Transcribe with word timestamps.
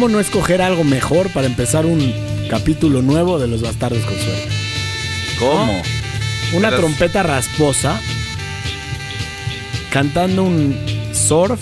¿Cómo 0.00 0.08
no 0.14 0.20
escoger 0.20 0.62
algo 0.62 0.82
mejor 0.82 1.28
para 1.28 1.46
empezar 1.46 1.84
un 1.84 2.14
capítulo 2.48 3.02
nuevo 3.02 3.38
de 3.38 3.46
Los 3.46 3.60
Bastardos 3.60 4.02
con 4.04 4.14
Suerte? 4.18 4.48
¿Cómo? 5.38 5.82
Una 6.54 6.70
Pero- 6.70 6.80
trompeta 6.80 7.22
rasposa 7.22 8.00
cantando 9.90 10.44
un 10.44 10.74
surf 11.12 11.60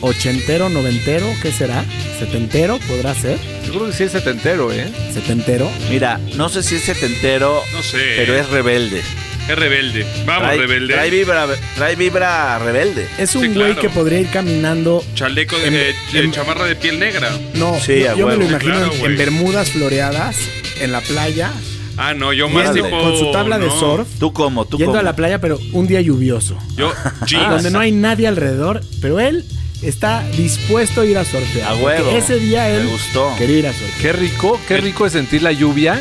ochentero, 0.00 0.70
noventero, 0.70 1.26
¿qué 1.42 1.52
será? 1.52 1.84
¿Setentero 2.18 2.78
podrá 2.88 3.14
ser? 3.14 3.38
Yo 3.66 3.72
creo 3.74 3.86
que 3.88 3.92
sí 3.92 4.04
es 4.04 4.12
setentero, 4.12 4.72
¿eh? 4.72 4.90
¿Setentero? 5.12 5.70
Mira, 5.90 6.18
no 6.34 6.48
sé 6.48 6.62
si 6.62 6.76
es 6.76 6.84
setentero, 6.84 7.60
No 7.74 7.82
sé. 7.82 7.98
pero 8.16 8.34
es 8.34 8.48
rebelde. 8.48 9.02
Es 9.48 9.56
rebelde. 9.56 10.04
Vamos, 10.24 10.42
trae, 10.42 10.58
rebelde. 10.58 10.94
Trae 10.94 11.10
vibra, 11.10 11.46
trae 11.76 11.94
vibra 11.96 12.58
rebelde. 12.58 13.06
Es 13.18 13.34
un 13.36 13.42
Sí, 13.42 13.48
güey 13.48 13.72
claro. 13.72 13.80
que 13.80 13.88
podría 13.90 14.20
ir 14.20 14.28
caminando. 14.30 15.04
Chaleco 15.14 15.56
de, 15.58 15.68
En- 15.68 15.74
de 15.74 16.18
en- 16.18 16.32
chamarra 16.32 16.64
de 16.66 16.74
piel 16.76 16.98
negra. 16.98 17.30
No, 17.54 17.78
Sí, 17.78 18.00
yo, 18.16 18.26
me 18.26 18.36
lo 18.36 18.44
imagino 18.44 18.90
Claro, 18.90 19.06
en- 19.06 19.16
bermudas 19.16 19.70
floreadas, 19.70 20.36
en 20.80 20.90
la 20.92 21.00
playa, 21.00 21.52
Ah, 21.98 22.12
no, 22.12 22.32
yo 22.34 22.48
más 22.50 22.74
yendo 22.74 22.88
tipo. 22.90 23.00
con 23.00 23.16
su 23.18 23.30
tabla 23.32 23.58
de 23.58 23.70
surf, 23.70 24.06
¿Tú 24.18 24.32
cómo? 24.32 24.66
¿Tú 24.66 24.76
yendo 24.76 24.92
cómo? 24.92 25.00
a 25.00 25.02
la 25.02 25.16
playa, 25.16 25.40
pero 25.40 25.58
un 25.72 25.86
día 25.86 26.00
lluvioso. 26.02 26.58
Yo, 26.76 26.92
jeans. 27.26 27.48
donde 27.48 27.70
no 27.70 27.78
hay 27.80 27.90
nadie 27.92 28.26
alrededor, 28.28 28.82
pero 29.00 29.18
él 29.20 29.44
está 29.80 30.22
dispuesto 30.36 31.02
a 31.02 31.06
ir 31.06 31.16
a 31.16 31.24
surfear. 31.24 31.70
A 31.70 31.74
huevo. 31.76 32.10
Ese 32.10 32.38
día 32.38 32.68
él 32.68 32.84
Me 32.84 32.90
gustó. 32.90 33.32
quería 33.38 33.58
ir 33.60 33.66
a 33.68 33.72
surfear. 33.72 34.00
Qué 34.02 34.12
rico, 34.12 34.60
qué 34.68 34.76
rico 34.78 35.06
es 35.06 35.12
sentir 35.12 35.42
la 35.42 35.52
lluvia 35.52 36.00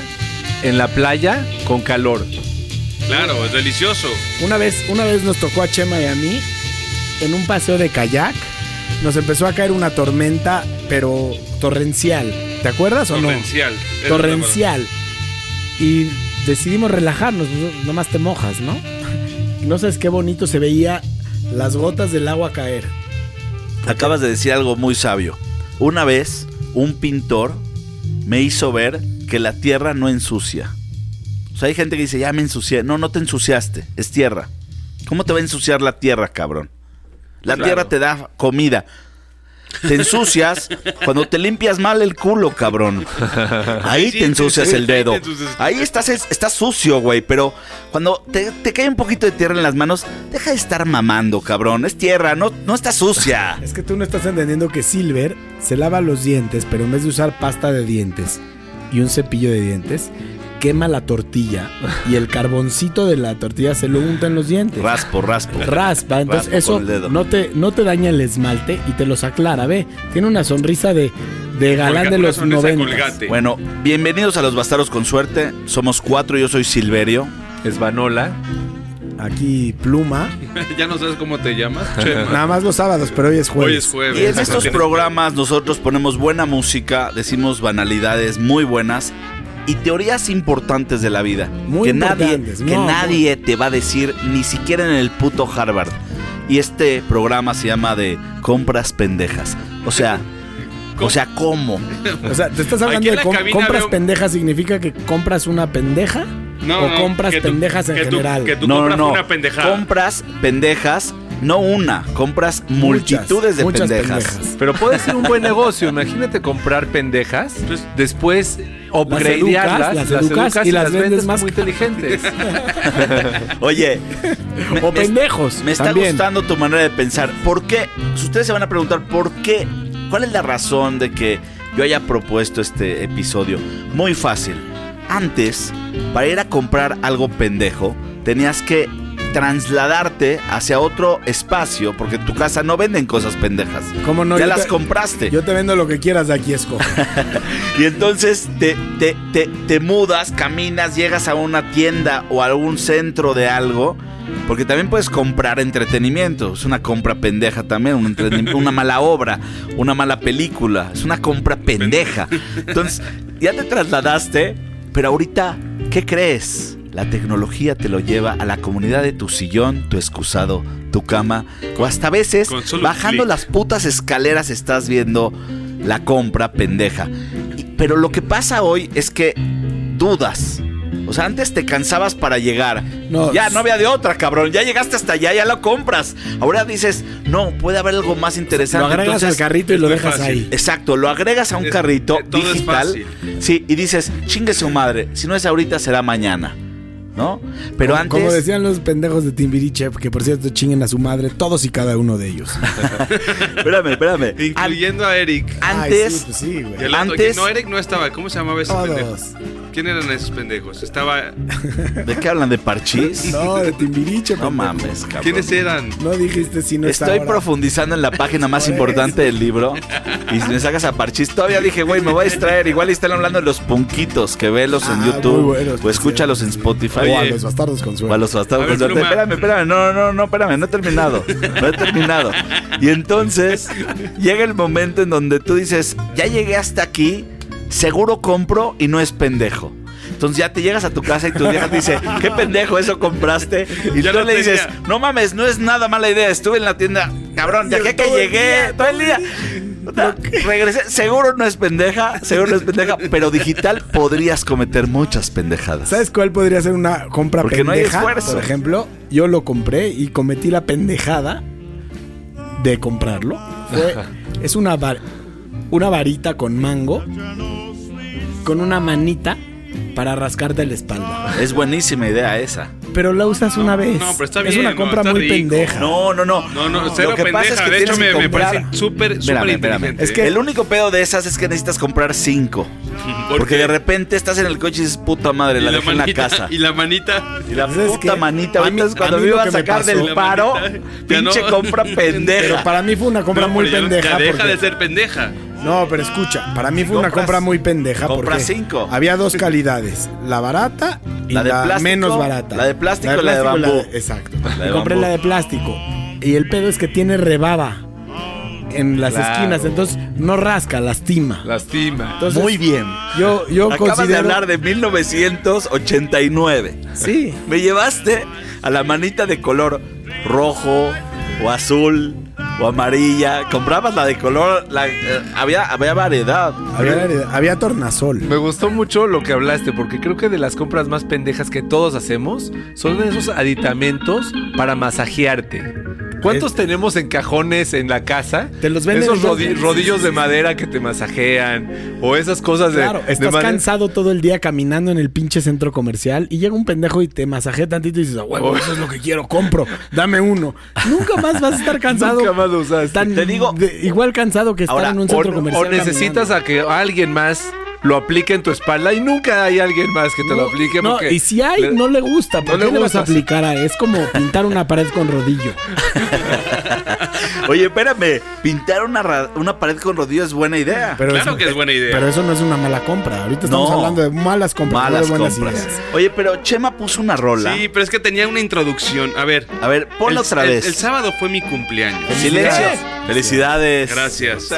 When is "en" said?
0.63-0.77, 7.21-7.33, 49.55-49.63, 56.85-56.91, 64.25-64.33, 84.25-84.39, 94.85-94.91, 107.89-107.95, 142.15-142.25, 217.93-218.01, 224.85-224.91, 226.41-226.47, 235.01-235.09, 246.57-246.63, 284.37-284.45, 285.91-285.97, 308.73-308.99, 336.95-337.07, 337.73-337.87, 344.91-344.97, 354.89-354.99, 358.33-358.41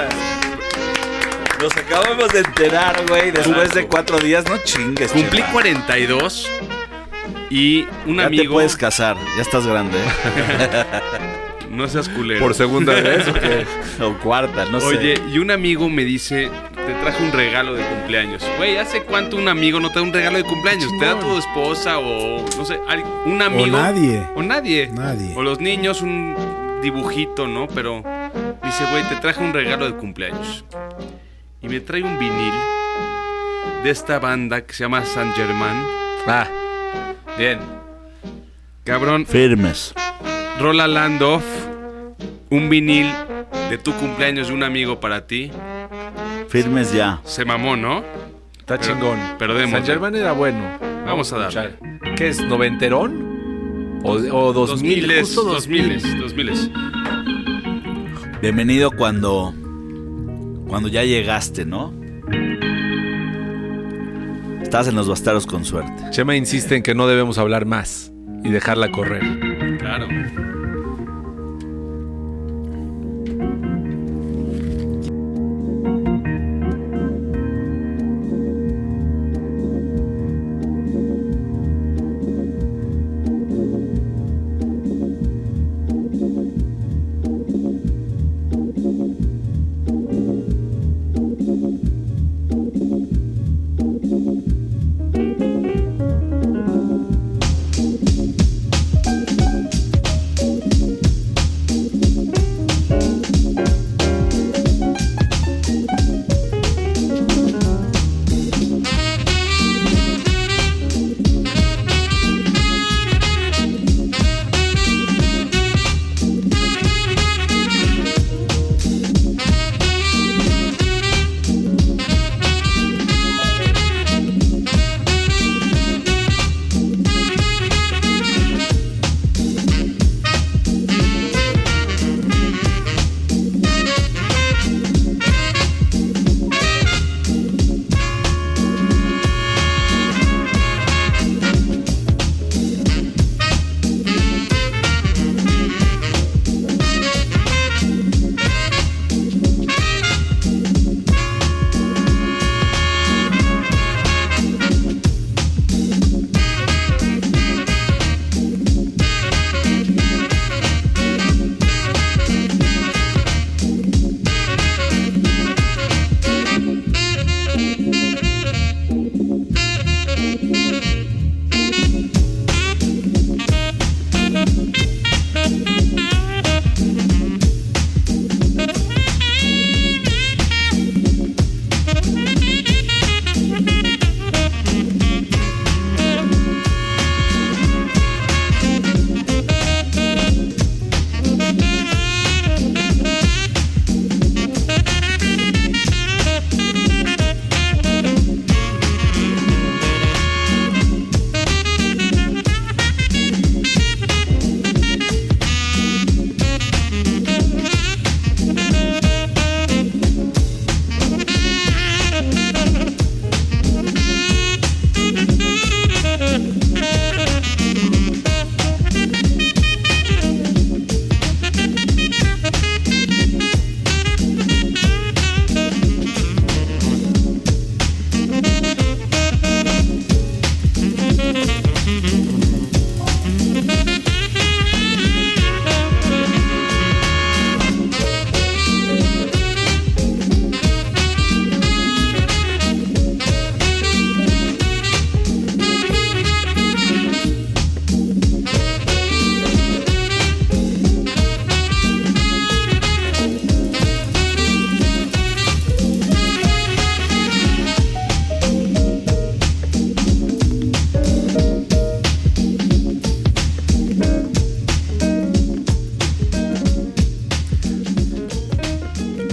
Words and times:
Nos 1.62 1.76
acabamos 1.76 2.30
de 2.34 2.40
enterar, 2.40 3.04
güey, 3.10 3.32
después 3.32 3.74
de 3.74 3.88
cuatro 3.88 4.20
días. 4.20 4.46
No 4.48 4.58
chingues. 4.64 5.12
Cumplí 5.12 5.40
Chema. 5.40 5.52
42 5.54 6.50
y 7.50 7.88
un 8.06 8.16
Ya 8.18 8.22
te 8.22 8.28
amigo. 8.28 8.54
puedes 8.54 8.76
casar. 8.78 9.18
Ya 9.36 9.42
estás 9.42 9.66
grande. 9.66 9.98
¿eh? 9.98 10.86
No 11.70 11.88
seas 11.88 12.10
culero. 12.10 12.40
Por 12.40 12.56
segunda 12.56 12.94
vez. 12.94 13.28
¿o 13.28 13.34
qué? 13.34 13.66
o 14.04 14.14
cuarta, 14.18 14.66
no 14.66 14.80
Oye, 14.80 15.18
sé. 15.18 15.22
y 15.32 15.38
un 15.38 15.52
amigo 15.52 15.90
me 15.90 16.06
dice, 16.06 16.50
te 16.74 16.94
traje 17.04 17.22
un 17.24 17.32
regalo 17.32 17.76
de 17.76 17.84
cumpleaños. 17.84 18.44
Güey, 18.58 18.78
¿hace 18.78 19.04
cuánto 19.04 19.36
un 19.36 19.48
amigo 19.48 19.80
no 19.80 19.90
te 19.90 19.96
da 19.96 20.02
un 20.02 20.12
regalo 20.14 20.38
de 20.38 20.44
cumpleaños? 20.46 20.90
Te 20.98 21.06
da 21.06 21.20
tu 21.20 21.38
esposa 21.38 22.00
o, 22.00 22.44
no 22.58 22.66
sé, 22.66 22.80
un 23.26 23.42
amigo. 23.44 23.78
nadie. 23.78 24.24
O 24.36 24.42
nadie. 24.42 24.90
Nadie. 24.92 25.34
O 25.36 25.44
los 25.44 25.60
niños 25.60 26.02
un 26.02 26.36
dibujito, 26.82 27.46
¿no? 27.48 27.68
Pero 27.68 28.02
dice, 28.64 28.86
güey, 28.90 29.04
te 29.10 29.18
traje 29.18 29.44
un 29.44 29.54
regalo 29.54 29.86
de 29.86 29.94
cumpleaños. 29.98 30.66
Y 31.62 31.70
me 31.70 31.80
trae 31.80 32.04
un 32.04 32.18
vinil 32.20 32.54
de 33.84 33.90
esta 33.90 34.20
banda 34.20 34.62
que 34.66 34.74
se 34.74 34.84
llama 34.84 35.04
Saint 35.06 35.34
Germain. 35.36 35.84
Ah, 36.28 36.48
bien. 37.38 37.60
Cabrón, 38.84 39.26
Firmes. 39.26 39.94
Rola 40.60 40.88
Land 40.88 41.22
Off, 41.22 41.44
un 42.50 42.70
vinil 42.70 43.12
de 43.70 43.78
tu 43.78 43.92
cumpleaños 43.94 44.48
de 44.48 44.54
un 44.54 44.64
amigo 44.64 45.00
para 45.00 45.28
ti. 45.28 45.52
Firmes 46.50 46.94
ya. 46.94 47.22
Se 47.26 47.44
mamó, 47.46 47.76
¿no? 47.76 48.04
Está 48.60 48.78
Pero- 48.78 48.94
chingón. 48.94 49.20
perdemos. 49.38 49.72
San 49.72 49.86
Germán 49.86 50.16
era 50.16 50.32
bueno. 50.34 50.78
Vamos 51.06 51.32
a 51.34 51.38
darle. 51.38 51.70
escuchar. 51.72 52.16
¿Qué 52.16 52.30
es? 52.30 52.42
¿Noventerón? 52.44 54.00
¿O, 54.04 54.12
o 54.14 54.54
2000? 54.54 55.02
2000, 55.08 55.20
Justo 55.22 55.44
2000, 55.44 56.20
2000. 56.20 56.72
Bienvenido 58.42 58.92
cuando. 58.92 59.54
Cuando 60.68 60.90
ya 60.90 61.04
llegaste, 61.04 61.66
¿no? 61.66 61.94
Estás 64.62 64.88
en 64.88 64.96
los 64.96 65.08
bastaros 65.08 65.48
con 65.48 65.64
suerte. 65.64 66.10
Chema 66.12 66.36
insiste 66.36 66.76
en 66.76 66.84
que 66.84 66.94
no 66.94 67.08
debemos 67.08 67.38
hablar 67.38 67.66
más 67.66 68.12
y 68.44 68.50
dejarla 68.50 68.92
correr. 68.92 69.24
Claro. 69.80 70.08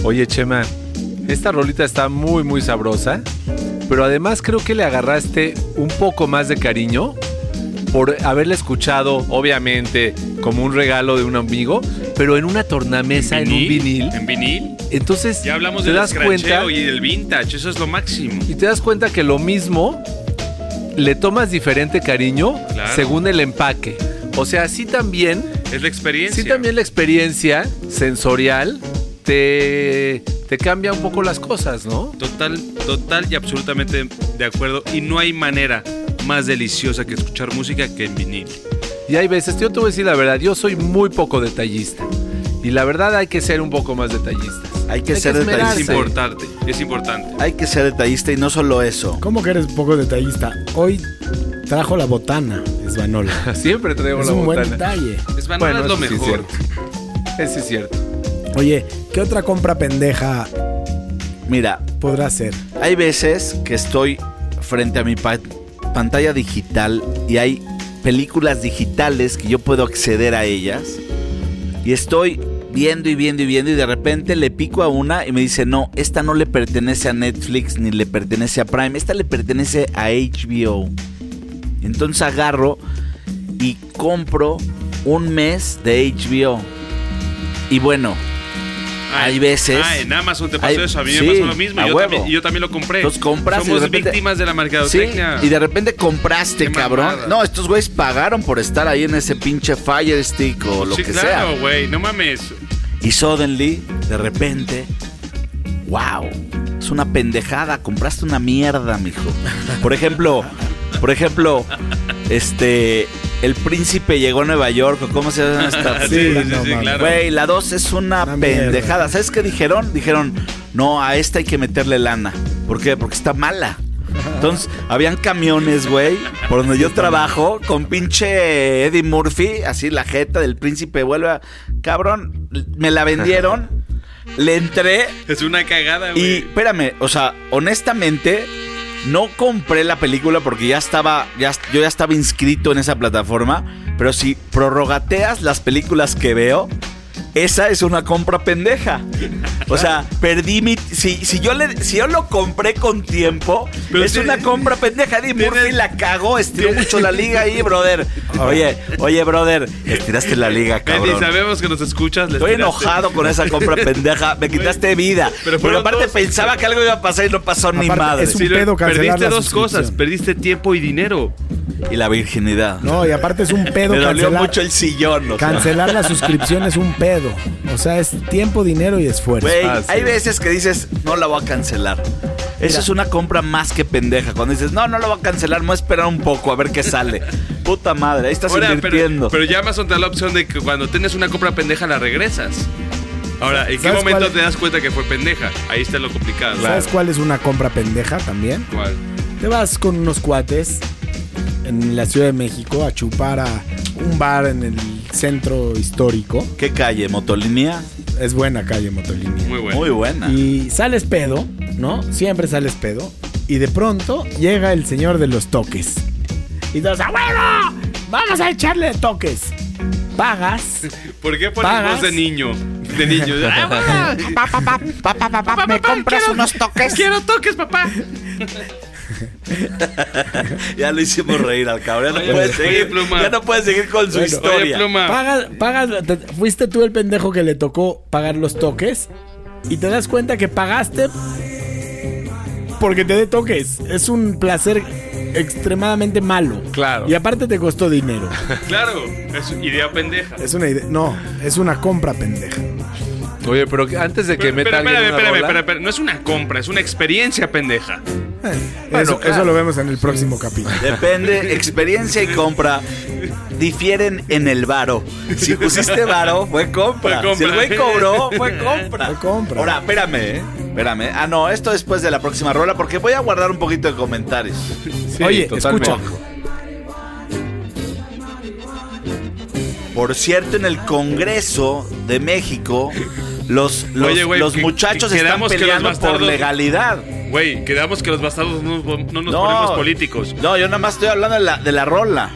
Oye, 0.05 0.27
Chema, 0.27 0.61
esta 1.27 1.51
rolita 1.51 1.83
está 1.83 2.09
muy, 2.09 2.43
muy 2.43 2.61
sabrosa. 2.61 3.21
Pero 3.89 4.03
además 4.03 4.41
creo 4.43 4.59
que 4.59 4.75
le 4.75 4.83
agarraste 4.83 5.55
un 5.77 5.87
poco 5.87 6.27
más 6.27 6.47
de 6.47 6.57
cariño 6.57 7.15
por 7.91 8.15
haberla 8.23 8.53
escuchado, 8.53 9.25
obviamente, 9.29 10.13
como 10.41 10.63
un 10.63 10.73
regalo 10.75 11.17
de 11.17 11.23
un 11.23 11.35
amigo, 11.35 11.81
pero 12.15 12.37
en 12.37 12.45
una 12.45 12.63
tornamesa, 12.63 13.39
en, 13.39 13.51
un 13.51 13.67
vinil. 13.67 14.09
En 14.13 14.25
vinil. 14.27 14.75
Entonces, 14.91 15.43
Ya 15.43 15.55
hablamos 15.55 15.83
te 15.83 15.89
del 15.89 15.97
das 15.97 16.13
cuenta 16.13 16.65
y 16.71 16.83
del 16.83 16.99
vintage, 17.01 17.57
eso 17.57 17.69
es 17.69 17.79
lo 17.79 17.87
máximo. 17.87 18.43
y 18.47 18.53
te 18.55 18.67
das 18.67 18.79
cuenta 18.81 19.09
que 19.11 19.23
lo 19.23 19.39
mismo 19.39 20.03
le 20.95 21.15
tomas 21.15 21.49
diferente 21.51 21.99
cariño 21.99 22.55
Claro. 22.73 22.91
según 22.95 23.25
el 23.27 23.39
empaque. 23.39 23.97
O 24.37 24.45
sea, 24.45 24.67
sí 24.67 24.85
también, 24.85 25.43
Es 25.71 25.81
la 25.81 25.87
experiencia. 25.87 26.43
sí 26.43 26.47
también 26.47 26.75
la 26.75 26.81
experiencia 26.81 27.65
sensorial 27.89 28.79
te, 29.25 30.23
te 30.47 30.57
cambia 30.57 30.93
un 30.93 30.99
poco 31.01 31.23
las 31.23 31.39
cosas, 31.39 31.85
¿no? 31.85 32.11
Total, 32.19 32.59
total 32.85 33.25
y 33.29 33.35
absolutamente 33.35 34.07
de 34.37 34.45
acuerdo. 34.45 34.83
Y 34.93 35.01
no 35.01 35.19
hay 35.19 35.33
manera 35.33 35.83
más 36.25 36.45
deliciosa 36.45 37.05
que 37.05 37.15
escuchar 37.15 37.53
música 37.53 37.87
que 37.93 38.05
en 38.05 38.15
vinil. 38.15 38.47
Y 39.09 39.15
hay 39.17 39.27
veces, 39.27 39.59
yo 39.59 39.69
te 39.71 39.79
voy 39.79 39.87
a 39.87 39.89
decir 39.91 40.05
la 40.05 40.15
verdad, 40.15 40.39
yo 40.39 40.55
soy 40.55 40.75
muy 40.75 41.09
poco 41.09 41.41
detallista. 41.41 42.03
Y 42.63 42.71
la 42.71 42.83
verdad 42.85 43.15
hay 43.15 43.27
que 43.27 43.41
ser 43.41 43.61
un 43.61 43.69
poco 43.69 43.93
más 43.95 44.11
detallistas. 44.11 44.61
Hay 44.89 45.01
que 45.01 45.15
ser 45.15 45.35
Es 45.35 45.45
detallista. 45.45 45.79
esmerarse. 45.81 45.81
importante, 45.81 46.45
es 46.67 46.79
importante. 46.81 47.43
Hay 47.43 47.53
que 47.53 47.67
ser 47.67 47.83
detallista 47.85 48.31
y 48.31 48.37
no 48.37 48.49
solo 48.49 48.81
eso. 48.81 49.17
¿Cómo 49.19 49.41
que 49.43 49.51
eres 49.51 49.67
poco 49.67 49.97
detallista? 49.97 50.51
Hoy 50.75 50.99
trajo 51.67 51.97
la 51.97 52.05
botana, 52.05 52.63
Esbanola. 52.85 53.55
Siempre 53.55 53.93
traigo 53.95 54.21
Es 54.21 54.27
la 54.27 54.33
un 54.33 54.45
buen 54.45 54.57
botana. 54.59 54.75
detalle. 54.77 55.17
Es 55.37 55.47
banal, 55.47 55.77
es 55.83 55.87
lo 55.87 55.95
eso 55.95 56.03
sí 56.07 56.13
mejor. 56.13 56.27
cierto. 56.27 56.53
Ese 57.39 57.59
es 57.59 57.67
cierto. 57.67 57.97
Oye, 58.55 58.85
¿qué 59.13 59.21
otra 59.21 59.43
compra 59.43 59.77
pendeja 59.77 60.47
Mira, 61.49 61.79
podrá 61.99 62.29
ser? 62.29 62.53
hay 62.81 62.95
veces 62.95 63.55
que 63.65 63.75
estoy 63.75 64.17
frente 64.61 64.99
a 64.99 65.03
mi 65.03 65.15
pa- 65.15 65.39
pantalla 65.93 66.33
digital 66.33 67.03
y 67.27 67.37
hay 67.37 67.61
películas 68.03 68.61
digitales 68.61 69.37
que 69.37 69.47
yo 69.47 69.59
puedo 69.59 69.83
acceder 69.83 70.35
a 70.35 70.45
ellas. 70.45 70.83
Y 71.83 71.91
estoy 71.93 72.39
viendo 72.73 73.09
y 73.09 73.15
viendo 73.15 73.43
y 73.43 73.45
viendo 73.45 73.71
y 73.71 73.75
de 73.75 73.85
repente 73.85 74.35
le 74.35 74.49
pico 74.51 74.81
a 74.83 74.87
una 74.87 75.25
y 75.27 75.31
me 75.31 75.41
dice, 75.41 75.65
no, 75.65 75.91
esta 75.95 76.23
no 76.23 76.33
le 76.33 76.45
pertenece 76.45 77.09
a 77.09 77.13
Netflix 77.13 77.77
ni 77.77 77.91
le 77.91 78.05
pertenece 78.05 78.61
a 78.61 78.65
Prime, 78.65 78.97
esta 78.97 79.13
le 79.13 79.23
pertenece 79.23 79.85
a 79.93 80.07
HBO. 80.09 80.89
Entonces 81.83 82.21
agarro 82.23 82.77
y 83.59 83.75
compro 83.97 84.57
un 85.05 85.29
mes 85.33 85.79
de 85.83 86.11
HBO. 86.11 86.59
Y 87.69 87.79
bueno, 87.79 88.15
Hay 89.23 89.39
veces- 89.39 89.81
Ah, 89.83 89.97
en 89.97 90.11
Amazon 90.13 90.49
te 90.49 90.57
pasó 90.59 90.67
hay- 90.79 90.85
eso. 90.85 90.99
A 90.99 91.03
mí 91.03 91.11
sí, 91.11 91.21
me 91.23 91.31
pasó 91.33 91.45
lo 91.45 91.55
mismo. 91.55 91.87
Yo 91.87 91.95
también, 91.97 92.25
yo 92.27 92.41
también 92.41 92.61
lo 92.61 92.69
compré. 92.71 93.03
Los 93.03 93.17
compras 93.17 93.61
y 93.63 93.65
Somos 93.65 93.81
de 93.81 93.87
repente- 93.87 94.09
víctimas 94.11 94.37
de 94.37 94.45
la 94.45 94.51
Sí, 94.51 94.57
mercadotecnia. 94.57 95.39
y 95.41 95.49
de 95.49 95.59
repente 95.59 95.95
compraste, 95.95 96.71
cabrón. 96.71 97.15
No, 97.27 97.43
estos 97.43 97.67
güeyes 97.67 97.89
pagaron 97.89 98.43
por 98.43 98.59
estar 98.59 98.87
ahí 98.87 99.03
en 99.03 99.15
ese 99.15 99.35
pinche 99.35 99.75
Fire 99.75 100.23
Stick 100.23 100.65
o 100.67 100.85
lo 100.85 100.95
sí, 100.95 101.03
que 101.03 101.11
claro, 101.11 101.27
sea. 101.51 101.59
güey. 101.59 101.87
No 101.87 101.99
mames. 101.99 102.41
Y 103.01 103.11
suddenly, 103.11 103.81
de 104.09 104.17
repente, 104.17 104.85
wow, 105.87 106.29
es 106.79 106.89
una 106.89 107.05
pendejada, 107.05 107.77
compraste 107.81 108.25
una 108.25 108.39
mierda, 108.39 108.97
mijo. 108.97 109.21
Por 109.81 109.93
ejemplo, 109.93 110.43
por 110.99 111.11
ejemplo, 111.11 111.65
este, 112.29 113.07
el 113.41 113.55
príncipe 113.55 114.19
llegó 114.19 114.41
a 114.41 114.45
Nueva 114.45 114.69
York, 114.69 114.99
o 115.03 115.07
cómo 115.09 115.31
se 115.31 115.43
llama 115.43 115.67
esta 115.69 116.07
Sí, 116.07 116.15
Sí, 116.15 116.33
sí, 116.33 116.49
no 116.49 116.63
sí, 116.63 116.69
mames. 116.69 116.79
claro. 116.81 116.99
Güey, 116.99 117.29
la 117.31 117.45
2 117.45 117.71
es 117.73 117.93
una, 117.93 118.23
Una 118.23 118.37
mierda. 118.37 118.63
pendejada. 118.63 119.09
¿Sabes 119.09 119.31
qué 119.31 119.41
dijeron? 119.43 119.93
Dijeron, 119.93 120.33
no, 120.73 121.01
a 121.03 121.15
esta 121.15 121.39
hay 121.39 121.45
que 121.45 121.57
meterle 121.57 121.99
lana. 121.99 122.33
¿Por 122.67 122.81
qué? 122.81 122.97
Porque 122.97 123.15
está 123.15 123.33
mala. 123.33 123.77
Entonces, 124.35 124.69
habían 124.87 125.17
camiones, 125.17 125.87
güey, 125.87 126.17
por 126.47 126.59
donde 126.65 126.77
yo 126.77 126.91
trabajo, 126.91 127.59
con 127.67 127.85
pinche 127.85 128.85
Eddie 128.85 129.03
Murphy, 129.03 129.63
así 129.67 129.89
la 129.89 130.03
jeta 130.05 130.39
del 130.39 130.55
príncipe 130.55 131.03
vuelve 131.03 131.29
a... 131.29 131.41
Cabrón, 131.81 132.47
me 132.77 132.91
la 132.91 133.03
vendieron, 133.03 133.69
le 134.37 134.55
entré 134.55 135.05
Es 135.27 135.41
una 135.41 135.65
cagada, 135.65 136.11
y, 136.11 136.13
güey. 136.13 136.37
espérame, 136.37 136.93
o 136.99 137.07
sea, 137.09 137.33
honestamente, 137.51 138.45
no 139.07 139.27
compré 139.37 139.83
la 139.83 139.97
película 139.97 140.39
porque 140.39 140.67
ya 140.67 140.77
estaba, 140.77 141.27
yo 141.37 141.81
ya 141.81 141.87
estaba 141.87 142.13
inscrito 142.13 142.71
en 142.71 142.79
esa 142.79 142.95
plataforma, 142.95 143.65
pero 143.97 144.13
si 144.13 144.35
prorrogateas 144.35 145.41
las 145.41 145.59
películas 145.59 146.15
que 146.15 146.33
veo, 146.33 146.67
esa 147.35 147.69
es 147.69 147.81
una 147.81 148.03
compra 148.03 148.39
pendeja. 148.43 149.01
O 149.67 149.77
sea, 149.77 150.05
perdí 150.21 150.61
mi... 150.61 150.75
Si, 150.77 151.17
si, 151.25 151.39
yo, 151.39 151.53
le, 151.53 151.75
si 151.83 151.97
yo 151.97 152.07
lo 152.07 152.27
compré 152.27 152.73
con 152.73 153.01
tiempo, 153.03 153.69
Pero 153.91 154.03
es 154.03 154.15
una 154.15 154.37
compra 154.39 154.75
pendeja. 154.77 155.17
Eddie 155.19 155.33
Murphy 155.33 155.71
la 155.73 155.91
cagó, 155.97 156.39
estiró 156.39 156.71
mucho 156.73 156.99
la 156.99 157.11
liga 157.11 157.41
ahí, 157.41 157.61
brother. 157.61 158.07
Oye, 158.39 158.77
oye, 158.99 159.23
brother, 159.23 159.69
estiraste 159.85 160.35
la 160.35 160.49
liga, 160.49 160.81
cabrón. 160.81 161.19
sabemos 161.19 161.61
que 161.61 161.69
nos 161.69 161.79
escuchas. 161.81 162.29
Estoy 162.33 162.51
tiraste- 162.51 162.55
enojado 162.55 163.11
con 163.11 163.27
esa 163.27 163.47
compra 163.49 163.75
pendeja. 163.75 164.35
Me 164.35 164.49
quitaste 164.49 164.93
vida. 164.95 165.31
Pero 165.43 165.79
aparte 165.79 166.03
dos. 166.03 166.11
pensaba 166.11 166.57
que 166.57 166.65
algo 166.65 166.83
iba 166.83 166.93
a 166.93 167.01
pasar 167.01 167.25
y 167.25 167.29
no 167.29 167.41
pasó 167.41 167.71
ni 167.71 167.87
madre. 167.87 168.23
es 168.25 168.35
un 168.35 168.49
lo- 168.49 168.55
pedo 168.57 168.75
cancelar 168.75 169.05
perdiste 169.05 169.29
la 169.29 169.35
dos 169.35 169.49
cosas. 169.51 169.91
Perdiste 169.91 170.35
tiempo 170.35 170.75
y 170.75 170.79
dinero. 170.79 171.33
Y 171.91 171.95
la 171.97 172.07
virginidad. 172.09 172.79
No, 172.81 173.05
y 173.05 173.11
aparte 173.11 173.43
es 173.43 173.51
un 173.53 173.63
pedo 173.73 173.93
Me 173.93 173.99
dolió 173.99 174.23
cancelar. 174.23 174.41
mucho 174.41 174.61
el 174.61 174.71
sillón. 174.71 175.31
o 175.31 175.37
sea. 175.39 175.49
Cancelar 175.51 175.93
la 175.93 176.03
suscripción 176.03 176.63
es 176.63 176.75
un 176.77 176.93
pedo. 176.93 177.24
O 177.73 177.77
sea, 177.77 177.99
es 177.99 178.11
tiempo, 178.29 178.63
dinero 178.63 178.99
y 178.99 179.07
esfuerzo. 179.07 179.47
Güey, 179.47 179.63
Ah, 179.65 179.79
sí. 179.81 179.85
hay 179.89 180.03
veces 180.03 180.39
que 180.39 180.49
dices, 180.49 180.87
no 181.03 181.15
la 181.15 181.27
voy 181.27 181.41
a 181.41 181.45
cancelar. 181.45 182.01
Esa 182.59 182.79
es 182.79 182.89
una 182.89 183.05
compra 183.05 183.41
más 183.41 183.73
que 183.73 183.83
pendeja. 183.85 184.33
Cuando 184.33 184.53
dices, 184.53 184.71
no, 184.71 184.87
no 184.87 184.97
la 184.99 185.07
voy 185.07 185.19
a 185.19 185.21
cancelar, 185.21 185.61
me 185.61 185.67
voy 185.67 185.73
a 185.73 185.75
esperar 185.75 186.05
un 186.07 186.19
poco 186.19 186.51
a 186.51 186.55
ver 186.55 186.71
qué 186.71 186.83
sale. 186.83 187.21
Puta 187.63 187.93
madre, 187.93 188.27
ahí 188.27 188.33
estás 188.33 188.51
Ahora, 188.51 188.71
invirtiendo. 188.73 189.29
pero, 189.29 189.41
pero 189.43 189.51
ya 189.51 189.59
Amazon 189.59 189.87
te 189.87 189.93
da 189.95 189.99
la 189.99 190.07
opción 190.07 190.33
de 190.33 190.47
que 190.47 190.59
cuando 190.59 190.87
tienes 190.87 191.15
una 191.15 191.27
compra 191.29 191.51
pendeja 191.53 191.85
la 191.87 191.99
regresas. 191.99 192.55
Ahora, 193.41 193.69
¿en 193.69 193.77
qué 193.81 193.89
¿Sabes 193.89 194.03
momento 194.03 194.29
te 194.31 194.39
das 194.39 194.55
cuenta 194.55 194.79
que 194.79 194.91
fue 194.91 195.03
pendeja? 195.03 195.51
Ahí 195.69 195.81
está 195.81 195.99
lo 195.99 196.09
complicado. 196.09 196.61
¿Sabes 196.61 196.87
cuál 196.87 197.09
es 197.09 197.17
una 197.17 197.37
compra 197.37 197.69
pendeja 197.69 198.17
también? 198.17 198.65
¿Cuál? 198.73 198.93
Te 199.41 199.47
vas 199.47 199.77
con 199.77 199.97
unos 199.97 200.19
cuates 200.21 200.79
en 201.65 201.95
la 201.97 202.05
Ciudad 202.05 202.27
de 202.27 202.33
México 202.33 202.85
a 202.85 202.93
chupar 202.93 203.39
a 203.41 203.45
un 203.95 204.17
bar 204.17 204.45
en 204.45 204.63
el 204.63 204.75
centro 205.15 205.73
histórico. 205.77 206.45
¿Qué 206.57 206.71
calle? 206.71 207.09
¿Motolínea? 207.09 207.81
Es 208.19 208.33
buena 208.33 208.65
calle 208.65 208.91
Motolínea. 208.91 209.47
Muy 209.47 209.59
bueno. 209.59 209.79
Muy 209.79 209.89
buena. 209.89 210.29
Y 210.31 210.69
sales 210.69 211.05
pedo, 211.05 211.45
¿no? 211.77 212.03
Siempre 212.13 212.47
sales 212.47 212.73
pedo. 212.73 213.11
Y 213.47 213.57
de 213.57 213.67
pronto 213.67 214.23
llega 214.39 214.73
el 214.73 214.85
señor 214.85 215.17
de 215.17 215.27
los 215.27 215.47
toques. 215.47 215.95
Y 216.73 216.81
todos, 216.81 216.99
¡a 216.99 217.09
huevo! 217.09 217.81
¡Vamos 218.09 218.39
a 218.39 218.49
echarle 218.49 218.91
toques! 218.95 219.53
Pagas. 220.17 220.81
¿Por 221.21 221.37
qué 221.37 221.51
pones 221.51 221.71
¿Pagas? 221.71 221.91
voz 221.93 222.01
de 222.01 222.11
niño? 222.11 222.51
De 222.97 223.05
niño. 223.07 223.35
¡Ah, 223.45 224.79
Papá, 225.01 225.67
¿me 225.67 225.79
compras 225.79 226.23
unos 226.29 226.53
toques? 226.53 226.93
¡Quiero 226.93 227.21
toques, 227.21 227.55
papá! 227.55 227.89
Ya 230.77 230.91
lo 230.91 231.01
hicimos 231.01 231.39
reír 231.41 231.69
al 231.69 231.81
cabrón. 231.81 232.13
Ya 232.13 232.19
no 232.19 232.23
Oye, 232.25 232.31
puede 232.33 232.45
oye, 232.45 232.53
seguir. 232.53 232.89
Pluma. 232.89 233.21
Ya 233.21 233.29
no 233.29 233.41
puede 233.41 233.61
seguir 233.63 233.89
con 233.89 234.05
su 234.07 234.19
Bueno, 234.19 234.25
historia. 234.25 234.57
Oye, 234.59 234.75
pluma. 234.75 235.07
Pagas, 235.07 235.47
pagas, 235.59 235.89
te- 236.05 236.17
fuiste 236.17 236.67
tú 236.67 236.83
el 236.83 236.91
pendejo 236.91 237.31
que 237.31 237.43
le 237.43 237.55
tocó 237.55 238.03
pagar 238.09 238.35
los 238.35 238.57
toques 238.57 239.09
y 239.69 239.77
te 239.77 239.89
das 239.89 240.07
cuenta 240.07 240.37
que 240.37 240.47
pagaste 240.47 241.07
porque 242.79 243.05
te 243.05 243.15
dé 243.15 243.27
toques. 243.27 243.79
Es 243.89 244.09
un 244.09 244.39
placer 244.39 244.81
extremadamente 245.33 246.21
malo. 246.21 246.61
Claro. 246.71 247.07
Y 247.09 247.13
aparte 247.13 247.47
te 247.47 247.57
costó 247.59 247.89
dinero. 247.89 248.29
Claro, 248.67 249.03
es 249.05 249.51
idea 249.61 249.91
pendeja. 249.91 250.35
Es 250.37 250.53
una 250.53 250.67
idea. 250.69 250.85
No, 250.89 251.17
es 251.43 251.57
una 251.57 251.79
compra 251.81 252.13
pendeja. 252.13 252.61
Oye, 253.47 253.67
pero 253.67 253.85
antes 253.99 254.25
de 254.27 254.37
que 254.37 254.45
Pero, 254.51 254.55
meta 254.55 254.69
espérame, 254.69 254.87
alguien 254.87 255.05
espérame, 255.05 255.29
una 255.29 255.37
espérame, 255.39 255.59
espérame, 255.59 255.83
No 255.83 255.89
es 255.89 255.99
una 255.99 256.23
compra, 256.23 256.59
es 256.59 256.67
una 256.67 256.79
experiencia 256.81 257.51
pendeja. 257.51 258.01
Bueno, 258.51 258.99
eso, 258.99 259.19
claro. 259.19 259.35
eso 259.35 259.45
lo 259.45 259.53
vemos 259.53 259.77
en 259.77 259.89
el 259.89 259.97
próximo 259.97 260.37
capítulo. 260.39 260.75
Depende, 260.81 261.53
experiencia 261.53 262.21
y 262.23 262.27
compra 262.27 262.81
difieren 263.59 264.23
en 264.29 264.47
el 264.47 264.65
varo. 264.65 265.03
Si 265.37 265.55
pusiste 265.55 266.03
varo, 266.05 266.45
fue 266.45 266.71
compra. 266.71 267.21
Fue 267.21 267.29
compra. 267.29 267.35
Si 267.35 267.43
el 267.43 267.53
güey 267.53 267.75
cobró, 267.77 268.29
fue 268.35 268.57
compra. 268.57 269.05
Fue 269.07 269.15
compra. 269.15 269.59
Ahora, 269.59 269.77
espérame, 269.79 270.15
¿eh? 270.15 270.41
Espérame. 270.67 271.09
Ah, 271.13 271.25
no, 271.27 271.49
esto 271.49 271.71
después 271.71 272.01
de 272.01 272.11
la 272.11 272.19
próxima 272.19 272.51
rola 272.53 272.75
porque 272.75 272.97
voy 272.97 273.13
a 273.13 273.19
guardar 273.19 273.49
un 273.51 273.57
poquito 273.57 273.87
de 273.89 273.95
comentarios. 273.95 274.57
Sí, 275.15 275.23
Oye, 275.23 275.45
totalmente. 275.45 275.89
escucha. 275.89 276.19
Por 279.93 280.13
cierto, 280.13 280.57
en 280.57 280.65
el 280.65 280.77
Congreso 280.79 281.89
de 282.07 282.19
México, 282.19 282.91
los, 283.47 283.85
los, 283.93 284.11
Oye, 284.11 284.23
güey, 284.25 284.39
los 284.39 284.53
que- 284.53 284.61
muchachos 284.61 285.09
que 285.11 285.17
están 285.19 285.31
quedamos 285.31 285.51
que 285.51 285.57
los 285.57 285.67
peleando 285.69 285.99
por 285.99 286.21
legalidad. 286.21 286.97
Güey, 287.35 287.65
quedamos 287.65 288.01
que 288.01 288.11
los 288.11 288.21
bastardos 288.21 288.63
no, 288.63 288.77
nos- 288.77 289.11
no 289.11 289.21
nos 289.21 289.35
ponemos 289.35 289.71
políticos. 289.71 290.33
No, 290.41 290.55
yo 290.57 290.67
nada 290.67 290.77
más 290.77 290.93
estoy 290.93 291.09
hablando 291.09 291.35
de 291.35 291.41
la, 291.43 291.57
de 291.57 291.71
la 291.73 291.83
rola. 291.83 292.29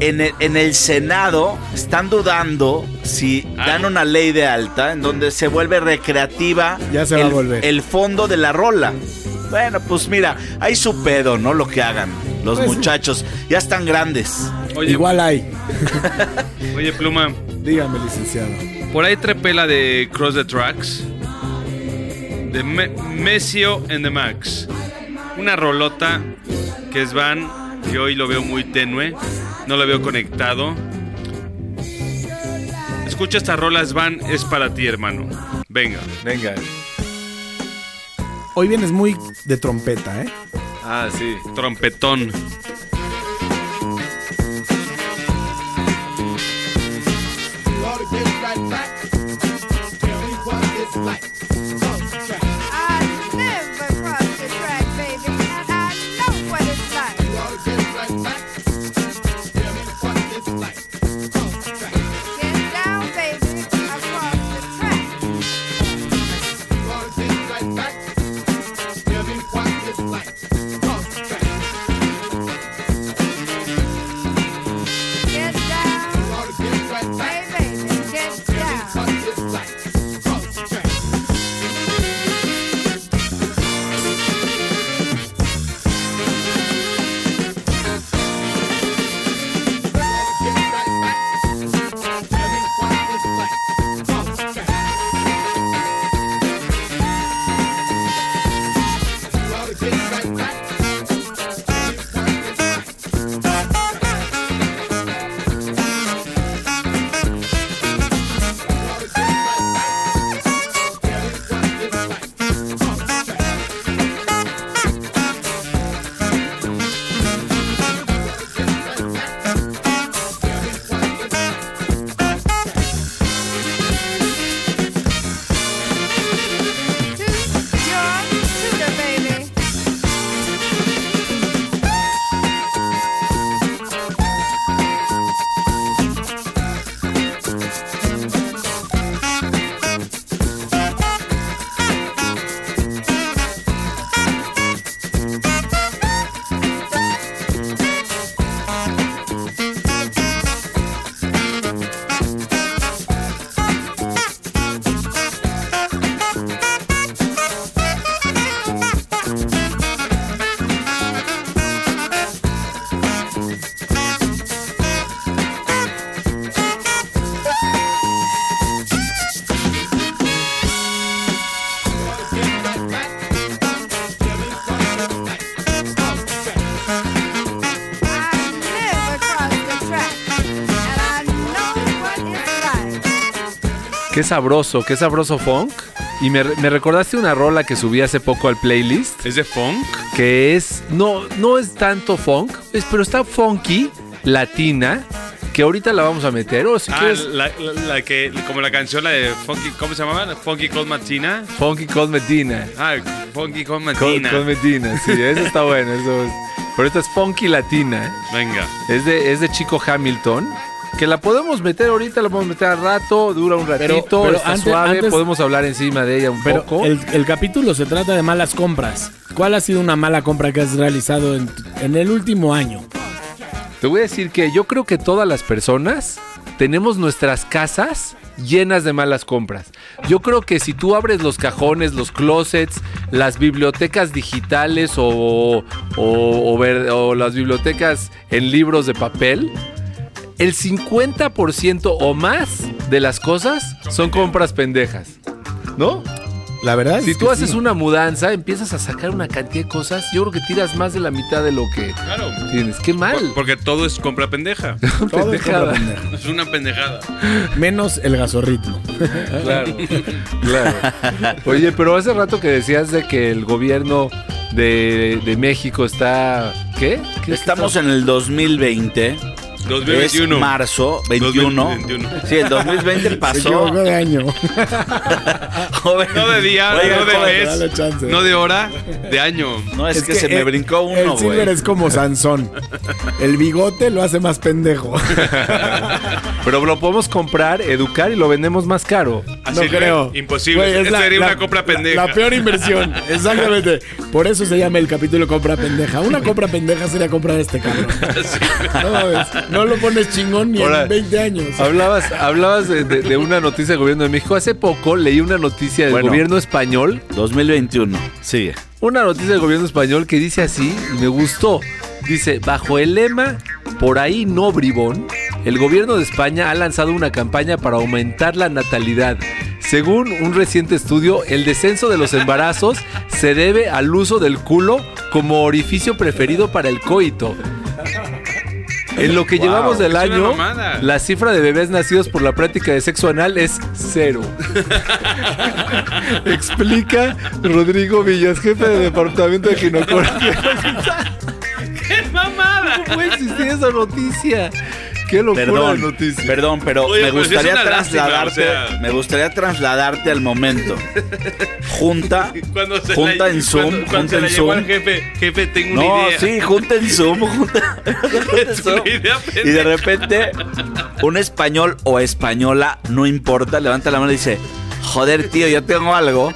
en 0.00 0.20
el, 0.20 0.32
en 0.40 0.56
el 0.56 0.74
Senado 0.74 1.56
están 1.74 2.10
dudando 2.10 2.84
si 3.04 3.46
Ah. 3.56 3.66
dan 3.68 3.84
una 3.84 4.04
ley 4.04 4.32
de 4.32 4.48
alta 4.48 4.90
en 4.90 5.00
donde 5.02 5.30
se 5.30 5.46
vuelve 5.46 5.78
recreativa 5.78 6.76
Ya 6.92 7.06
se 7.06 7.14
va 7.14 7.20
el, 7.20 7.26
a 7.28 7.30
volver. 7.30 7.64
el 7.64 7.82
fondo 7.82 8.26
de 8.26 8.36
la 8.36 8.50
rola. 8.50 8.92
Bueno, 9.50 9.78
pues 9.78 10.08
mira, 10.08 10.36
hay 10.58 10.74
su 10.74 11.04
pedo, 11.04 11.38
¿no? 11.38 11.54
Lo 11.54 11.68
que 11.68 11.80
hagan. 11.80 12.10
Los 12.44 12.58
Pues- 12.58 12.68
muchachos 12.68 13.24
ya 13.48 13.58
están 13.58 13.84
grandes. 13.86 14.50
Oye, 14.74 14.90
Igual 14.90 15.20
hay. 15.20 15.48
oye, 16.76 16.92
Pluma, 16.94 17.28
Dígame, 17.62 18.00
licenciado. 18.00 18.48
por 18.92 19.04
ahí 19.04 19.16
trepé 19.16 19.54
la 19.54 19.68
de 19.68 20.08
Cross 20.12 20.34
the 20.34 20.44
Tracks. 20.44 21.04
De 22.52 22.62
Me- 22.64 22.88
Mesio 22.88 23.76
and 23.90 24.02
the 24.04 24.10
Max. 24.10 24.68
Una 25.38 25.56
rolota 25.56 26.20
que 26.92 27.02
es 27.02 27.12
Van, 27.12 27.80
que 27.90 27.98
hoy 27.98 28.14
lo 28.14 28.26
veo 28.28 28.42
muy 28.42 28.64
tenue. 28.64 29.14
No 29.66 29.76
lo 29.76 29.86
veo 29.86 30.02
conectado. 30.02 30.74
Escucha 33.06 33.38
esta 33.38 33.56
rola, 33.56 33.82
Van, 33.94 34.20
es 34.28 34.44
para 34.44 34.74
ti, 34.74 34.86
hermano. 34.86 35.28
Venga. 35.68 36.00
Venga. 36.24 36.54
Hoy 38.54 38.68
vienes 38.68 38.90
muy 38.90 39.16
de 39.44 39.56
trompeta, 39.56 40.22
¿eh? 40.22 40.28
Ah, 40.84 41.08
sí. 41.16 41.36
Trompetón. 41.54 42.32
Qué 184.20 184.24
sabroso, 184.24 184.82
qué 184.84 184.96
sabroso 184.98 185.38
funk. 185.38 185.72
Y 186.20 186.28
me, 186.28 186.44
me 186.44 186.68
recordaste 186.68 187.16
una 187.16 187.34
rola 187.34 187.64
que 187.64 187.74
subí 187.74 188.02
hace 188.02 188.20
poco 188.20 188.48
al 188.48 188.56
playlist. 188.58 189.24
¿Es 189.24 189.36
de 189.36 189.44
funk? 189.44 189.82
que 190.14 190.56
es 190.56 190.82
no 190.90 191.26
no 191.38 191.56
es 191.56 191.72
tanto 191.72 192.18
funk, 192.18 192.52
es- 192.74 192.84
pero 192.90 193.02
está 193.02 193.24
funky, 193.24 193.90
latina, 194.24 195.02
que 195.54 195.62
ahorita 195.62 195.94
la 195.94 196.02
vamos 196.02 196.24
a 196.26 196.30
meter. 196.30 196.66
O 196.66 196.78
si 196.78 196.92
Ah, 196.92 196.96
quieres, 196.98 197.20
la, 197.28 197.48
la- 197.58 197.72
la 197.72 198.02
que, 198.02 198.30
como 198.46 198.60
la 198.60 198.70
canción, 198.70 199.04
la 199.04 199.10
de 199.10 199.30
Funky, 199.46 199.70
¿cómo 199.78 199.94
se 199.94 200.02
llamaba? 200.04 200.36
Funky 200.36 200.68
Cold 200.68 200.86
Martina. 200.88 201.42
funky 201.58 201.86
con 201.86 202.10
Medina. 202.10 202.68
Ah, 202.76 202.96
Funky 203.32 203.64
Cold 203.64 203.84
Con, 203.84 203.84
Martina. 203.84 204.30
con 204.30 204.44
Medina, 204.44 205.00
sí, 205.02 205.12
eso 205.18 205.40
está 205.40 205.62
bueno. 205.62 205.94
Eso 205.94 206.24
es- 206.24 206.32
pero 206.76 206.88
esta 206.88 206.98
es 207.00 207.08
funky 207.14 207.48
latina, 207.48 208.14
Venga. 208.34 208.66
es 208.90 209.02
de, 209.06 209.32
es 209.32 209.40
de 209.40 209.48
Chico 209.48 209.80
Hamilton. 209.84 210.46
Que 211.00 211.06
la 211.06 211.18
podemos 211.18 211.62
meter 211.62 211.88
ahorita, 211.88 212.20
la 212.20 212.28
podemos 212.28 212.50
meter 212.50 212.68
al 212.68 212.82
rato, 212.82 213.32
dura 213.32 213.56
un 213.56 213.64
Pero- 213.64 213.78
ratito, 213.96 214.22
pero 214.22 214.36
está 214.36 214.50
antes- 214.50 214.64
suave, 214.64 214.90
antes- 214.98 215.10
podemos 215.10 215.40
hablar 215.40 215.64
encima 215.64 216.04
de 216.04 216.18
ella 216.18 216.30
un 216.30 216.42
Pero 216.44 216.62
poco. 216.64 216.84
el, 216.84 217.00
el 217.14 217.24
capítulo 217.24 217.72
se 217.74 217.86
trata 217.86 218.14
de 218.14 218.20
malas 218.22 218.54
compras. 218.54 219.10
¿Cuál 219.34 219.54
ha 219.54 219.60
sido 219.62 219.80
una 219.80 219.96
mala 219.96 220.20
compra 220.20 220.52
que 220.52 220.60
has 220.60 220.74
realizado 220.74 221.36
en, 221.36 221.48
en 221.80 221.96
el 221.96 222.10
último 222.10 222.52
año? 222.54 222.82
Te 223.80 223.86
voy 223.86 224.00
a 224.00 224.02
decir 224.02 224.28
que 224.28 224.52
yo 224.54 224.64
creo 224.64 224.84
que 224.84 224.98
todas 224.98 225.26
las 225.26 225.42
personas 225.42 226.18
tenemos 226.58 226.98
nuestras 226.98 227.46
casas 227.46 228.14
llenas 228.36 228.84
de 228.84 228.92
malas 228.92 229.24
compras. 229.24 229.70
Yo 230.06 230.20
creo 230.20 230.42
que 230.42 230.60
si 230.60 230.74
tú 230.74 230.94
abres 230.96 231.22
los 231.22 231.38
cajones, 231.38 231.94
los 231.94 232.12
closets, 232.12 232.78
las 233.10 233.38
bibliotecas 233.38 234.12
digitales 234.12 234.92
o, 234.98 235.64
o- 235.96 236.52
o 236.54 236.58
ver- 236.58 236.90
o 236.90 237.14
las 237.14 237.34
bibliotecas 237.34 238.10
en 238.30 238.50
libros 238.50 238.84
de 238.84 238.92
papel, 238.92 239.50
el 240.40 240.54
50% 240.54 241.96
o 242.00 242.14
más 242.14 242.48
de 242.90 242.98
las 243.00 243.20
cosas 243.20 243.76
son 243.90 244.10
compras 244.10 244.52
pendejas. 244.52 245.08
¿No? 245.76 246.02
La 246.62 246.74
verdad 246.74 247.00
Si 247.00 247.12
es 247.12 247.18
tú 247.18 247.24
que 247.26 247.32
haces 247.32 247.50
sí. 247.52 247.56
una 247.56 247.72
mudanza, 247.72 248.34
empiezas 248.34 248.74
a 248.74 248.78
sacar 248.78 249.08
una 249.10 249.28
cantidad 249.28 249.64
de 249.64 249.68
cosas, 249.70 250.04
yo 250.12 250.22
creo 250.28 250.32
que 250.32 250.40
tiras 250.46 250.76
más 250.76 250.92
de 250.92 251.00
la 251.00 251.10
mitad 251.10 251.42
de 251.42 251.52
lo 251.52 251.64
que 251.74 251.90
Claro. 251.92 252.26
tienes. 252.52 252.78
Qué 252.80 252.92
mal. 252.92 253.16
Por- 253.18 253.34
porque 253.34 253.56
todo 253.56 253.86
es 253.86 253.98
compra 253.98 254.28
pendeja. 254.28 254.76
Todo 255.10 255.32
es 255.32 255.40
pendejada. 255.40 255.72
compra 255.72 255.72
pendeja. 255.94 256.16
es 256.16 256.26
una 256.26 256.44
pendejada. 256.50 257.00
Menos 257.56 257.98
el 258.04 258.16
gasorritmo. 258.18 258.78
Claro, 259.42 259.74
claro. 260.42 260.72
Oye, 261.46 261.72
pero 261.72 261.96
hace 261.96 262.12
rato 262.12 262.40
que 262.40 262.48
decías 262.48 262.90
de 262.90 263.06
que 263.08 263.30
el 263.30 263.46
gobierno 263.46 264.10
de, 264.52 265.18
de 265.24 265.36
México 265.38 265.86
está... 265.86 266.52
¿Qué? 266.78 267.00
¿Qué 267.24 267.32
Estamos 267.32 267.74
está- 267.76 267.80
en 267.86 267.90
el 267.94 268.04
2020. 268.04 269.16
2021. 269.68 270.34
Es 270.34 270.40
marzo 270.40 271.02
21. 271.08 271.62
2021. 271.64 272.08
Sí, 272.28 272.36
el 272.36 272.48
2020 272.48 273.08
Se 273.10 273.16
pasó. 273.16 273.38
equivocó 273.38 273.82
de 273.82 273.94
año. 273.94 274.26
Joven. 275.82 276.08
No 276.14 276.28
de 276.28 276.40
día, 276.42 276.74
Oiga, 276.82 276.96
no 276.98 277.04
de 277.04 277.18
mes, 277.18 277.74
chance. 277.74 278.06
no 278.06 278.22
de 278.22 278.34
hora, 278.34 278.70
de 279.10 279.20
año. 279.20 279.48
No, 279.76 279.88
es, 279.88 280.02
que, 280.02 280.14
se 280.14 280.28
me 280.28 280.38
el- 280.38 280.44
brincó 280.44 280.82
uno, 280.82 280.98
El 280.98 281.06
güey. 281.10 281.18
Silver 281.18 281.48
es 281.48 281.62
como 281.62 281.90
Sansón. 281.90 282.50
El 283.20 283.36
bigote 283.36 283.90
lo 283.90 284.02
hace 284.02 284.20
más 284.20 284.38
pendejo. 284.38 284.94
Pero 286.44 286.64
lo 286.64 286.78
podemos 286.80 287.08
comprar, 287.08 287.60
educar 287.62 288.10
y 288.12 288.16
lo 288.16 288.28
vendemos 288.28 288.66
más 288.66 288.84
caro. 288.84 289.22
No 289.52 289.60
creo. 289.62 290.10
Imposible. 290.14 290.60
Güey, 290.70 290.86
es 290.86 290.88
sería 290.94 291.18
una 291.20 291.36
compra 291.36 291.64
pendeja. 291.64 292.06
La, 292.06 292.12
peor 292.14 292.32
inversión. 292.34 292.92
Exactamente. 293.08 293.80
Por 294.12 294.26
eso 294.26 294.44
se 294.46 294.58
llama 294.58 294.78
el 294.78 294.86
capítulo 294.88 295.26
compra 295.26 295.56
pendeja. 295.56 296.00
Una 296.00 296.20
compra 296.20 296.48
pendeja 296.48 296.88
sería 296.88 297.08
comprar 297.08 297.38
este 297.38 297.60
cabrón. 297.60 297.86
No, 299.50 299.64
lo 299.64 299.76
pones 299.76 300.10
chingón 300.10 300.52
ni 300.52 300.62
Ahora, 300.62 300.82
en 300.82 300.88
20 300.88 301.18
años. 301.18 301.60
Hablabas, 301.60 302.10
hablabas 302.12 302.68
de, 302.68 302.84
de- 302.84 303.02
de 303.02 303.16
una 303.16 303.40
noticia 303.40 303.72
del 303.72 303.78
gobierno 303.78 304.04
de 304.04 304.08
México. 304.10 304.34
Hace 304.34 304.54
poco 304.54 304.96
leí 304.96 305.20
una 305.20 305.38
noticia 305.38 305.84
del 305.86 305.92
Bueno. 305.92 306.08
gobierno 306.08 306.36
español. 306.36 307.00
2021. 307.14 307.98
Sigue. 308.20 308.54
Una 308.80 309.02
noticia 309.02 309.30
del 309.32 309.40
gobierno 309.40 309.66
español 309.66 310.06
que 310.06 310.16
dice 310.16 310.42
así 310.42 310.74
y 310.96 311.00
me 311.00 311.08
gustó. 311.08 311.60
Dice, 312.08 312.38
bajo 312.44 312.78
el 312.78 312.94
lema 312.94 313.36
Por 313.78 313.98
ahí 313.98 314.24
no 314.24 314.50
bribón, 314.52 315.06
el 315.44 315.58
gobierno 315.58 315.96
de 315.96 316.02
España 316.02 316.50
ha 316.50 316.54
lanzado 316.54 316.92
una 316.92 317.10
campaña 317.10 317.56
para 317.56 317.76
aumentar 317.76 318.36
la 318.36 318.48
natalidad. 318.48 319.16
Según 319.58 320.12
un 320.20 320.34
reciente 320.34 320.74
estudio, 320.74 321.24
el 321.24 321.44
descenso 321.44 321.88
de 321.88 321.96
los 321.96 322.12
embarazos 322.12 322.78
se 323.08 323.34
debe 323.34 323.68
al 323.68 323.94
uso 323.94 324.18
del 324.18 324.38
culo 324.38 324.78
como 325.12 325.42
orificio 325.42 325.96
preferido 325.96 326.50
para 326.50 326.68
el 326.68 326.80
coito. 326.80 327.36
En 328.96 329.14
lo 329.14 329.24
que 329.24 329.36
Wow, 329.36 329.46
llevamos 329.46 329.78
del 329.78 329.96
año, 329.96 330.34
la 330.82 330.98
cifra 330.98 331.32
de 331.32 331.40
bebés 331.40 331.70
nacidos 331.70 332.08
por 332.08 332.20
la 332.20 332.32
práctica 332.32 332.72
de 332.72 332.80
sexo 332.80 333.08
anal 333.08 333.38
es 333.38 333.58
cero. 333.72 334.20
Explica 336.26 337.16
Rodrigo 337.42 338.02
Villas, 338.02 338.40
jefe 338.40 338.68
de 338.68 338.78
departamento 338.78 339.48
de 339.48 339.56
ginecología. 339.56 340.32
¡Qué 341.88 342.02
mamada! 342.12 342.82
¿Cómo 342.84 342.94
puede 342.96 343.08
existir 343.14 343.46
esa 343.46 343.70
noticia? 343.70 344.50
Qué 345.10 345.22
locura 345.22 345.44
de 345.44 345.52
Perdón, 345.52 345.80
noticia. 345.80 346.24
perdón, 346.26 346.60
pero 346.64 346.86
Oye, 346.86 347.02
me 347.02 347.08
pero 347.10 347.18
gustaría 347.18 347.52
una 347.52 347.64
lástima, 347.64 348.06
trasladarte, 348.06 348.40
o 348.48 348.68
sea. 348.68 348.78
me 348.80 348.90
gustaría 348.90 349.30
trasladarte 349.30 350.10
al 350.10 350.20
momento. 350.20 350.76
Junta, 351.68 352.32
Cuando 352.52 352.80
se 352.80 352.94
junta 352.94 353.24
la, 353.26 353.30
en 353.30 353.42
Zoom, 353.42 353.62
cuando, 353.70 353.86
cuando 353.86 353.98
junta 353.98 354.08
se 354.10 354.16
en 354.18 354.24
al 354.24 354.30
Zoom. 354.30 354.64
jefe, 354.66 355.12
jefe, 355.18 355.46
tengo 355.48 355.72
una 355.80 355.82
No, 355.82 356.08
idea. 356.08 356.18
sí, 356.20 356.40
junta 356.40 356.74
en 356.76 356.90
Zoom, 356.90 357.18
junta, 357.36 357.76
junta 357.84 358.40
en 358.40 358.46
una 358.48 358.54
Zoom. 358.56 358.86
idea 358.86 359.18
Y 359.44 359.48
de 359.48 359.62
repente, 359.64 360.30
un 361.02 361.16
español 361.16 361.76
o 361.84 361.98
española, 362.00 362.78
no 362.88 363.06
importa, 363.06 363.58
levanta 363.60 363.90
la 363.90 363.98
mano 363.98 364.12
y 364.12 364.14
dice, 364.14 364.38
joder, 364.82 365.28
tío, 365.28 365.48
yo 365.48 365.64
tengo 365.64 365.94
algo. 365.94 366.32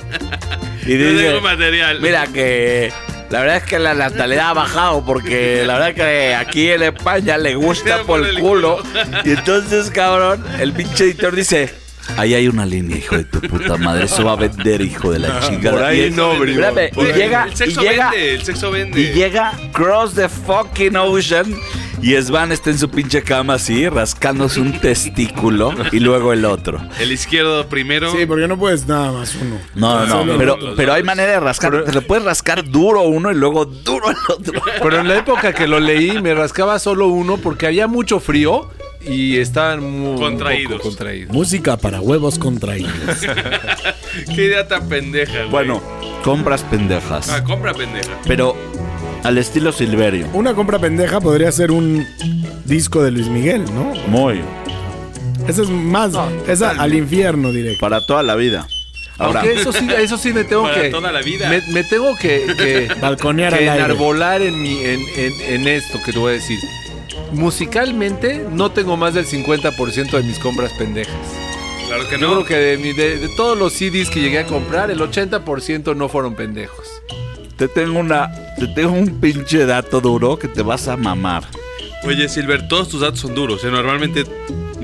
Y 0.87 0.97
dice, 0.97 1.25
tengo 1.29 1.41
material. 1.41 2.01
mira 2.01 2.27
que 2.27 2.93
la 3.31 3.41
verdad 3.41 3.57
es 3.57 3.63
que 3.65 3.79
la 3.79 3.95
natalidad 3.95 4.51
ha 4.51 4.55
bajado 4.55 5.05
porque 5.05 5.65
la 5.67 5.79
verdad 5.79 5.95
que 5.95 6.35
aquí 6.35 6.71
en 6.71 6.83
España 6.83 7.39
le 7.39 7.55
gusta 7.55 8.03
Por 8.05 8.27
el 8.27 8.41
culo. 8.41 8.83
Y 9.25 9.33
entonces, 9.33 9.91
cabrón, 9.91 10.45
el 10.59 10.73
pinche 10.73 11.05
editor 11.05 11.35
dice... 11.35 11.84
Ahí 12.17 12.35
hay 12.35 12.49
una 12.49 12.67
línea, 12.67 12.97
hijo 12.99 13.17
de 13.17 13.25
tu 13.25 13.41
puta 13.41 13.77
madre. 13.77 14.05
Eso 14.05 14.25
va 14.25 14.33
a 14.33 14.37
vender, 14.37 14.81
hijo 14.81 15.11
de 15.11 15.19
la 15.21 15.41
chingada. 15.41 15.77
por 15.77 15.85
ahí 15.85 16.05
Y- 16.07 16.11
no. 16.11 16.33
Espérame, 16.33 16.91
Por 16.95 17.07
y 17.07 17.11
ahí. 17.11 17.17
llega, 17.19 17.45
el 17.45 17.53
y 17.53 17.57
sexo 17.57 17.81
llega, 17.83 18.11
vende, 18.11 18.35
el 18.35 18.43
sexo 18.45 18.71
vende. 18.71 19.01
y 19.01 19.13
llega 19.13 19.53
Cross 19.73 20.15
the 20.15 20.29
fucking 20.29 20.97
Ocean. 20.97 21.55
Y 22.03 22.15
Svan 22.21 22.53
está 22.53 22.69
en 22.69 22.77
su 22.79 22.91
pinche 22.91 23.23
cama 23.23 23.55
así, 23.55 23.89
rascándose 23.89 24.61
un 24.61 24.79
testículo 24.79 25.73
y 25.91 26.01
luego 26.01 26.35
el 26.35 26.45
otro. 26.45 26.79
El 27.01 27.11
izquierdo 27.13 27.67
primero. 27.69 28.13
Sí, 28.13 28.27
porque 28.27 28.47
no 28.47 28.59
puedes 28.59 28.87
nada 28.87 29.11
más 29.11 29.35
uno. 29.41 29.59
No, 29.75 30.05
no, 30.05 30.25
no. 30.27 30.37
Pero, 30.37 30.59
pero 30.77 30.93
hay 30.93 31.03
manera 31.03 31.33
de 31.33 31.41
rascar. 31.41 31.85
Te 31.85 31.93
lo 31.93 32.03
puedes 32.03 32.25
rascar 32.25 32.69
duro 32.69 33.03
uno 33.03 33.31
y 33.33 33.35
luego 33.35 33.65
duro 33.65 34.11
el 34.11 34.17
otro. 34.29 34.61
Pero 34.83 35.01
en 35.01 35.09
la 35.09 35.17
época 35.19 35.55
que 35.55 35.67
lo 35.67 35.81
leí, 35.81 36.21
me 36.21 36.35
rascaba 36.35 36.79
solo 36.79 37.07
uno 37.07 37.39
porque 37.39 37.67
había 37.69 37.87
mucho 37.87 38.21
frío 38.21 38.69
y 39.07 39.39
estaban 39.39 39.81
muy 39.83 40.17
Contraídos. 40.19 40.83
Música 41.31 41.77
para 41.77 42.01
huevos 42.01 42.39
contraídos. 42.39 42.93
Qué 44.35 44.45
idea 44.45 44.67
tan 44.69 44.89
pendeja, 44.89 45.33
güey. 45.41 45.51
Bueno, 45.51 45.83
compras 46.23 46.63
pendejas. 46.65 47.29
Ah, 47.29 47.43
compra 47.45 47.75
pendeja. 47.75 48.11
Pero 48.27 48.57
al 49.23 49.39
estilo 49.39 49.73
Silverio. 49.73 50.29
Una 50.33 50.55
compra 50.55 50.79
pendeja 50.79 51.21
podría 51.21 51.51
ser 51.53 51.71
un 51.71 52.07
disco 52.65 53.03
de 53.03 53.11
Luis 53.11 53.29
Miguel, 53.29 53.65
¿no? 53.75 53.93
Muy. 54.09 54.41
Esa 55.49 55.63
es 55.63 55.69
más, 55.69 56.13
esa 56.49 56.71
al 56.71 56.95
infierno 56.95 57.53
directo. 57.53 57.81
Para 57.81 58.05
toda 58.07 58.23
la 58.23 58.35
vida. 58.35 58.67
Ahora, 59.19 59.41
Aunque 59.43 59.61
eso 59.61 59.73
sí, 59.73 59.87
eso 59.97 60.19
sí 60.19 60.33
me 60.33 60.43
tengo 60.45 60.63
Para 60.65 60.83
que. 60.83 60.89
toda 60.91 61.13
la 61.13 61.21
vida. 61.23 61.49
Me, 61.49 61.61
me 61.73 61.85
tengo 61.85 62.17
que, 62.17 62.47
que, 62.59 62.89
Balconear 63.01 63.53
que 63.53 63.69
al 63.69 63.69
aire. 63.75 63.85
enarbolar 63.85 64.43
en, 64.43 64.61
mi, 64.61 64.79
en, 64.79 65.01
en, 65.17 65.33
en 65.55 65.69
esto 65.69 65.99
que 66.05 66.13
te 66.13 66.19
voy 66.19 66.31
a 66.31 66.35
decir. 66.35 66.59
Musicalmente, 67.33 68.47
no 68.51 68.71
tengo 68.71 68.97
más 68.97 69.15
del 69.15 69.27
50% 69.27 70.11
de 70.17 70.23
mis 70.23 70.39
compras 70.39 70.73
pendejas. 70.73 71.15
Claro 71.87 72.09
que 72.09 72.19
Yo 72.19 72.27
no. 72.29 72.33
creo 72.35 72.45
que 72.47 72.55
de, 72.57 72.77
mi- 72.79 72.93
de- 72.93 73.19
de 73.19 73.29
todos 73.37 73.59
los 73.59 73.73
CDs 73.75 74.09
que 74.11 74.21
llegué 74.21 74.39
a 74.39 74.47
comprar, 74.47 74.91
el 74.91 75.01
80% 75.01 75.95
no 75.95 76.09
fueron 76.09 76.35
pendejos. 76.35 76.87
te 77.57 77.69
tengo 77.69 77.99
una. 78.01 78.31
Te 78.59 78.67
tengo 78.69 78.93
un 78.93 79.21
pinche 79.21 79.65
dato 79.67 80.01
duro 80.01 80.39
que 80.39 80.49
te 80.49 80.63
vas 80.63 80.89
a 80.89 80.97
mamar. 80.97 81.45
Oye, 82.05 82.29
Silver, 82.29 82.67
todos 82.69 82.89
tus 82.89 83.01
datos 83.01 83.21
son 83.21 83.35
duros. 83.35 83.63
¿eh? 83.65 83.71
Normalmente 83.71 84.25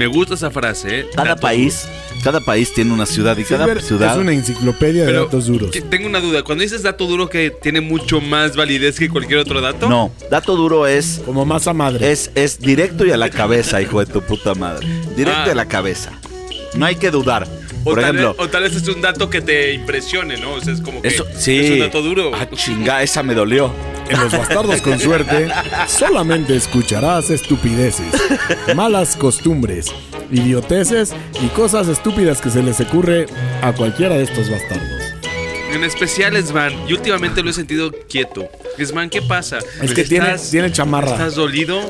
me 0.01 0.07
gusta 0.07 0.33
esa 0.35 0.51
frase, 0.51 1.01
¿eh? 1.01 1.07
Cada 1.15 1.29
Datos 1.35 1.43
país, 1.43 1.87
cada 2.25 2.41
país 2.41 2.73
tiene 2.73 2.91
una 2.95 3.05
ciudad 3.05 3.37
y 3.37 3.45
cada 3.45 3.79
ciudad. 3.83 4.13
es 4.13 4.17
una 4.19 4.33
enciclopedia 4.33 5.03
de 5.05 5.13
Pero 5.13 5.25
datos 5.27 5.47
duros. 5.47 5.71
tengo 5.91 6.07
una 6.07 6.21
duda. 6.21 6.43
Cuando 6.43 6.63
dices 6.63 6.83
dato 6.83 7.07
duro 7.07 7.29
que 7.29 7.51
tiene 7.51 7.83
mucho 7.83 8.23
más 8.23 8.57
validez 8.57 8.99
que 8.99 9.11
cualquier 9.11 9.41
otro 9.41 9.61
dato. 9.61 9.91
No, 9.91 10.11
dato 10.31 10.57
duro 10.57 10.87
es 10.87 11.21
Como 11.27 11.45
masa 11.45 11.75
madre. 11.75 12.11
Es, 12.11 12.31
es 12.35 12.59
directo 12.61 13.05
y 13.05 13.11
a 13.13 13.19
la 13.19 13.29
cabeza, 13.29 13.83
hijo 13.83 14.01
de 14.01 14.07
tu 14.11 14.23
puta 14.23 14.55
madre. 14.55 14.87
Directo 15.15 15.41
Ah. 15.43 15.49
y 15.49 15.51
a 15.51 15.55
la 15.55 15.67
cabeza. 15.67 16.13
No 16.75 16.87
hay 16.87 16.97
que 16.97 17.11
dudar. 17.11 17.47
O, 17.81 17.85
Por 17.85 17.95
tal 17.95 18.05
ejemplo, 18.05 18.35
vez, 18.35 18.41
o 18.47 18.49
tal 18.49 18.63
vez 18.65 18.77
es 18.77 18.89
un 18.89 19.01
dato 19.01 19.31
que 19.31 19.41
te 19.41 19.73
impresione, 19.73 20.37
¿no? 20.37 20.53
O 20.53 20.61
sea, 20.61 20.75
es 20.75 20.81
como 20.81 21.01
que 21.01 21.09
eso 21.09 21.25
sí. 21.35 21.59
es 21.59 21.71
un 21.71 21.79
dato 21.81 22.03
duro. 22.03 22.31
Ah, 22.35 22.47
chinga, 22.55 23.03
esa 23.03 23.23
me 23.23 23.35
dolió. 23.35 23.73
En 24.09 24.21
los 24.21 24.33
bastardos 24.33 24.83
con 24.83 24.99
suerte, 24.99 25.49
solamente 25.87 26.57
escucharás 26.57 27.31
estupideces, 27.31 28.13
malas 28.75 29.15
costumbres, 29.17 29.87
idioteces 30.33 31.15
y 31.41 31.47
cosas 31.49 31.87
estúpidas 31.87 32.41
que 32.41 32.51
se 32.51 32.63
les 32.63 32.81
ocurre 32.81 33.27
a 33.63 33.73
cualquiera 33.73 34.17
de 34.17 34.25
estos 34.25 34.51
bastardos. 34.51 35.00
En 35.73 35.85
especial 35.85 36.37
Svan. 36.45 36.73
Y 36.89 36.93
últimamente 36.93 37.43
lo 37.43 37.51
he 37.51 37.53
sentido 37.53 37.91
quieto. 38.09 38.49
Svan, 38.85 39.09
¿qué 39.11 39.23
pasa? 39.23 39.59
Es 39.83 39.93
que 39.95 40.05
tiene, 40.05 40.27
¿Estás- 40.35 40.51
tiene 40.51 40.73
chamarra. 40.73 41.13
¿Estás 41.13 41.35
dolido? 41.35 41.81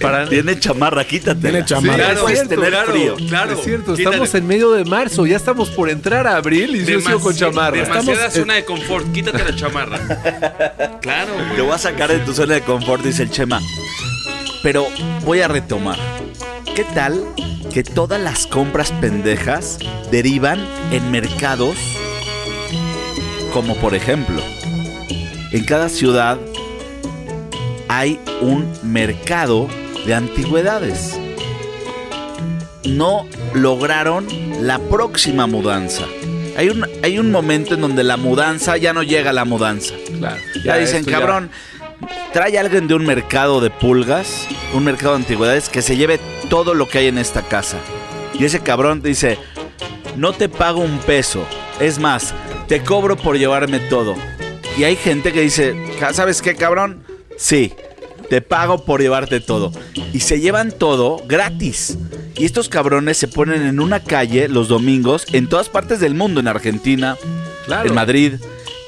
Para, 0.00 0.28
Tiene 0.28 0.58
chamarra, 0.58 1.04
quítate. 1.04 1.40
Tiene 1.40 1.64
chamarra. 1.64 1.96
Claro, 1.96 2.20
puedes 2.22 2.38
cierto, 2.40 2.54
tener 2.56 2.70
claro, 2.70 2.92
frío. 2.92 3.16
Claro, 3.28 3.52
es 3.54 3.64
cierto, 3.64 3.94
Quítale. 3.94 4.14
estamos 4.16 4.34
en 4.34 4.46
medio 4.46 4.72
de 4.72 4.84
marzo, 4.84 5.24
ya 5.26 5.36
estamos 5.36 5.70
por 5.70 5.88
entrar 5.88 6.26
a 6.26 6.36
abril 6.36 6.76
y 6.76 6.84
yo 6.84 7.00
sigo 7.00 7.20
con 7.20 7.32
Demasi- 7.34 7.38
chamarra. 7.38 7.76
Demasiada 7.76 8.12
Estamos, 8.26 8.34
zona 8.34 8.54
de 8.54 8.64
confort. 8.64 9.12
Quítate 9.12 9.44
la 9.44 9.54
chamarra. 9.56 9.98
claro, 11.00 11.32
Te 11.56 11.62
voy 11.62 11.72
a 11.72 11.78
sacar 11.78 12.10
de 12.10 12.18
tu 12.20 12.32
zona 12.34 12.54
de 12.54 12.62
confort, 12.62 13.02
dice 13.02 13.22
el 13.22 13.30
Chema. 13.30 13.60
Pero 14.62 14.86
voy 15.24 15.40
a 15.40 15.48
retomar. 15.48 15.98
¿Qué 16.74 16.84
tal 16.84 17.22
que 17.72 17.82
todas 17.82 18.20
las 18.20 18.46
compras 18.46 18.92
pendejas 18.92 19.78
derivan 20.10 20.66
en 20.90 21.10
mercados? 21.10 21.76
Como 23.54 23.76
por 23.76 23.94
ejemplo, 23.94 24.42
en 25.52 25.64
cada 25.64 25.88
ciudad 25.88 26.38
hay 27.88 28.18
un 28.40 28.68
mercado 28.82 29.68
de 30.04 30.12
antigüedades. 30.14 31.16
No 32.84 33.26
lograron 33.54 34.26
la 34.60 34.78
próxima 34.80 35.46
mudanza. 35.46 36.02
Hay 36.56 36.68
un, 36.68 36.84
hay 37.04 37.18
un 37.20 37.30
momento 37.30 37.74
en 37.74 37.80
donde 37.80 38.02
la 38.02 38.16
mudanza 38.16 38.76
ya 38.76 38.92
no 38.92 39.04
llega 39.04 39.30
a 39.30 39.32
la 39.32 39.44
mudanza. 39.44 39.94
Claro, 40.18 40.36
Ya, 40.64 40.76
dicen, 40.76 41.04
ya- 41.04 41.12
cabrón, 41.12 41.50
trae 42.32 42.58
a 42.58 42.60
alguien 42.60 42.88
de 42.88 42.94
un 42.94 43.06
mercado 43.06 43.60
de 43.60 43.70
pulgas, 43.70 44.48
un 44.72 44.82
mercado 44.82 45.12
de 45.12 45.18
antigüedades, 45.22 45.68
que 45.68 45.80
se 45.80 45.96
lleve 45.96 46.18
todo 46.50 46.74
lo 46.74 46.88
que 46.88 46.98
hay 46.98 47.06
en 47.06 47.18
esta 47.18 47.42
casa. 47.42 47.76
Y 48.36 48.44
ese 48.44 48.58
cabrón 48.60 49.00
te 49.00 49.08
dice, 49.08 49.38
no 50.16 50.32
te 50.32 50.48
pago 50.48 50.80
un 50.80 50.98
peso. 50.98 51.44
Es 51.80 51.98
más, 52.00 52.34
te 52.68 52.82
cobro 52.82 53.16
por 53.16 53.38
llevarme 53.38 53.80
todo. 53.80 54.14
Y 54.78 54.84
hay 54.84 54.96
gente 54.96 55.32
que 55.32 55.40
dice, 55.42 55.74
"Ja, 56.00 56.12
¿sabes 56.12 56.42
qué, 56.42 56.54
cabrón? 56.56 57.04
Sí, 57.36 57.72
te 58.28 58.40
pago 58.40 58.84
por 58.84 59.00
llevarte 59.00 59.40
todo. 59.40 59.72
Y 60.12 60.20
se 60.20 60.40
llevan 60.40 60.72
todo 60.72 61.22
gratis. 61.26 61.98
Y 62.36 62.44
estos 62.44 62.68
cabrones 62.68 63.16
se 63.18 63.28
ponen 63.28 63.62
en 63.66 63.78
una 63.80 64.00
calle 64.02 64.48
los 64.48 64.68
domingos 64.68 65.26
en 65.32 65.48
todas 65.48 65.68
partes 65.68 66.00
del 66.00 66.14
mundo, 66.14 66.40
en 66.40 66.48
Argentina, 66.48 67.16
Claro. 67.66 67.88
en 67.88 67.94
Madrid, 67.94 68.32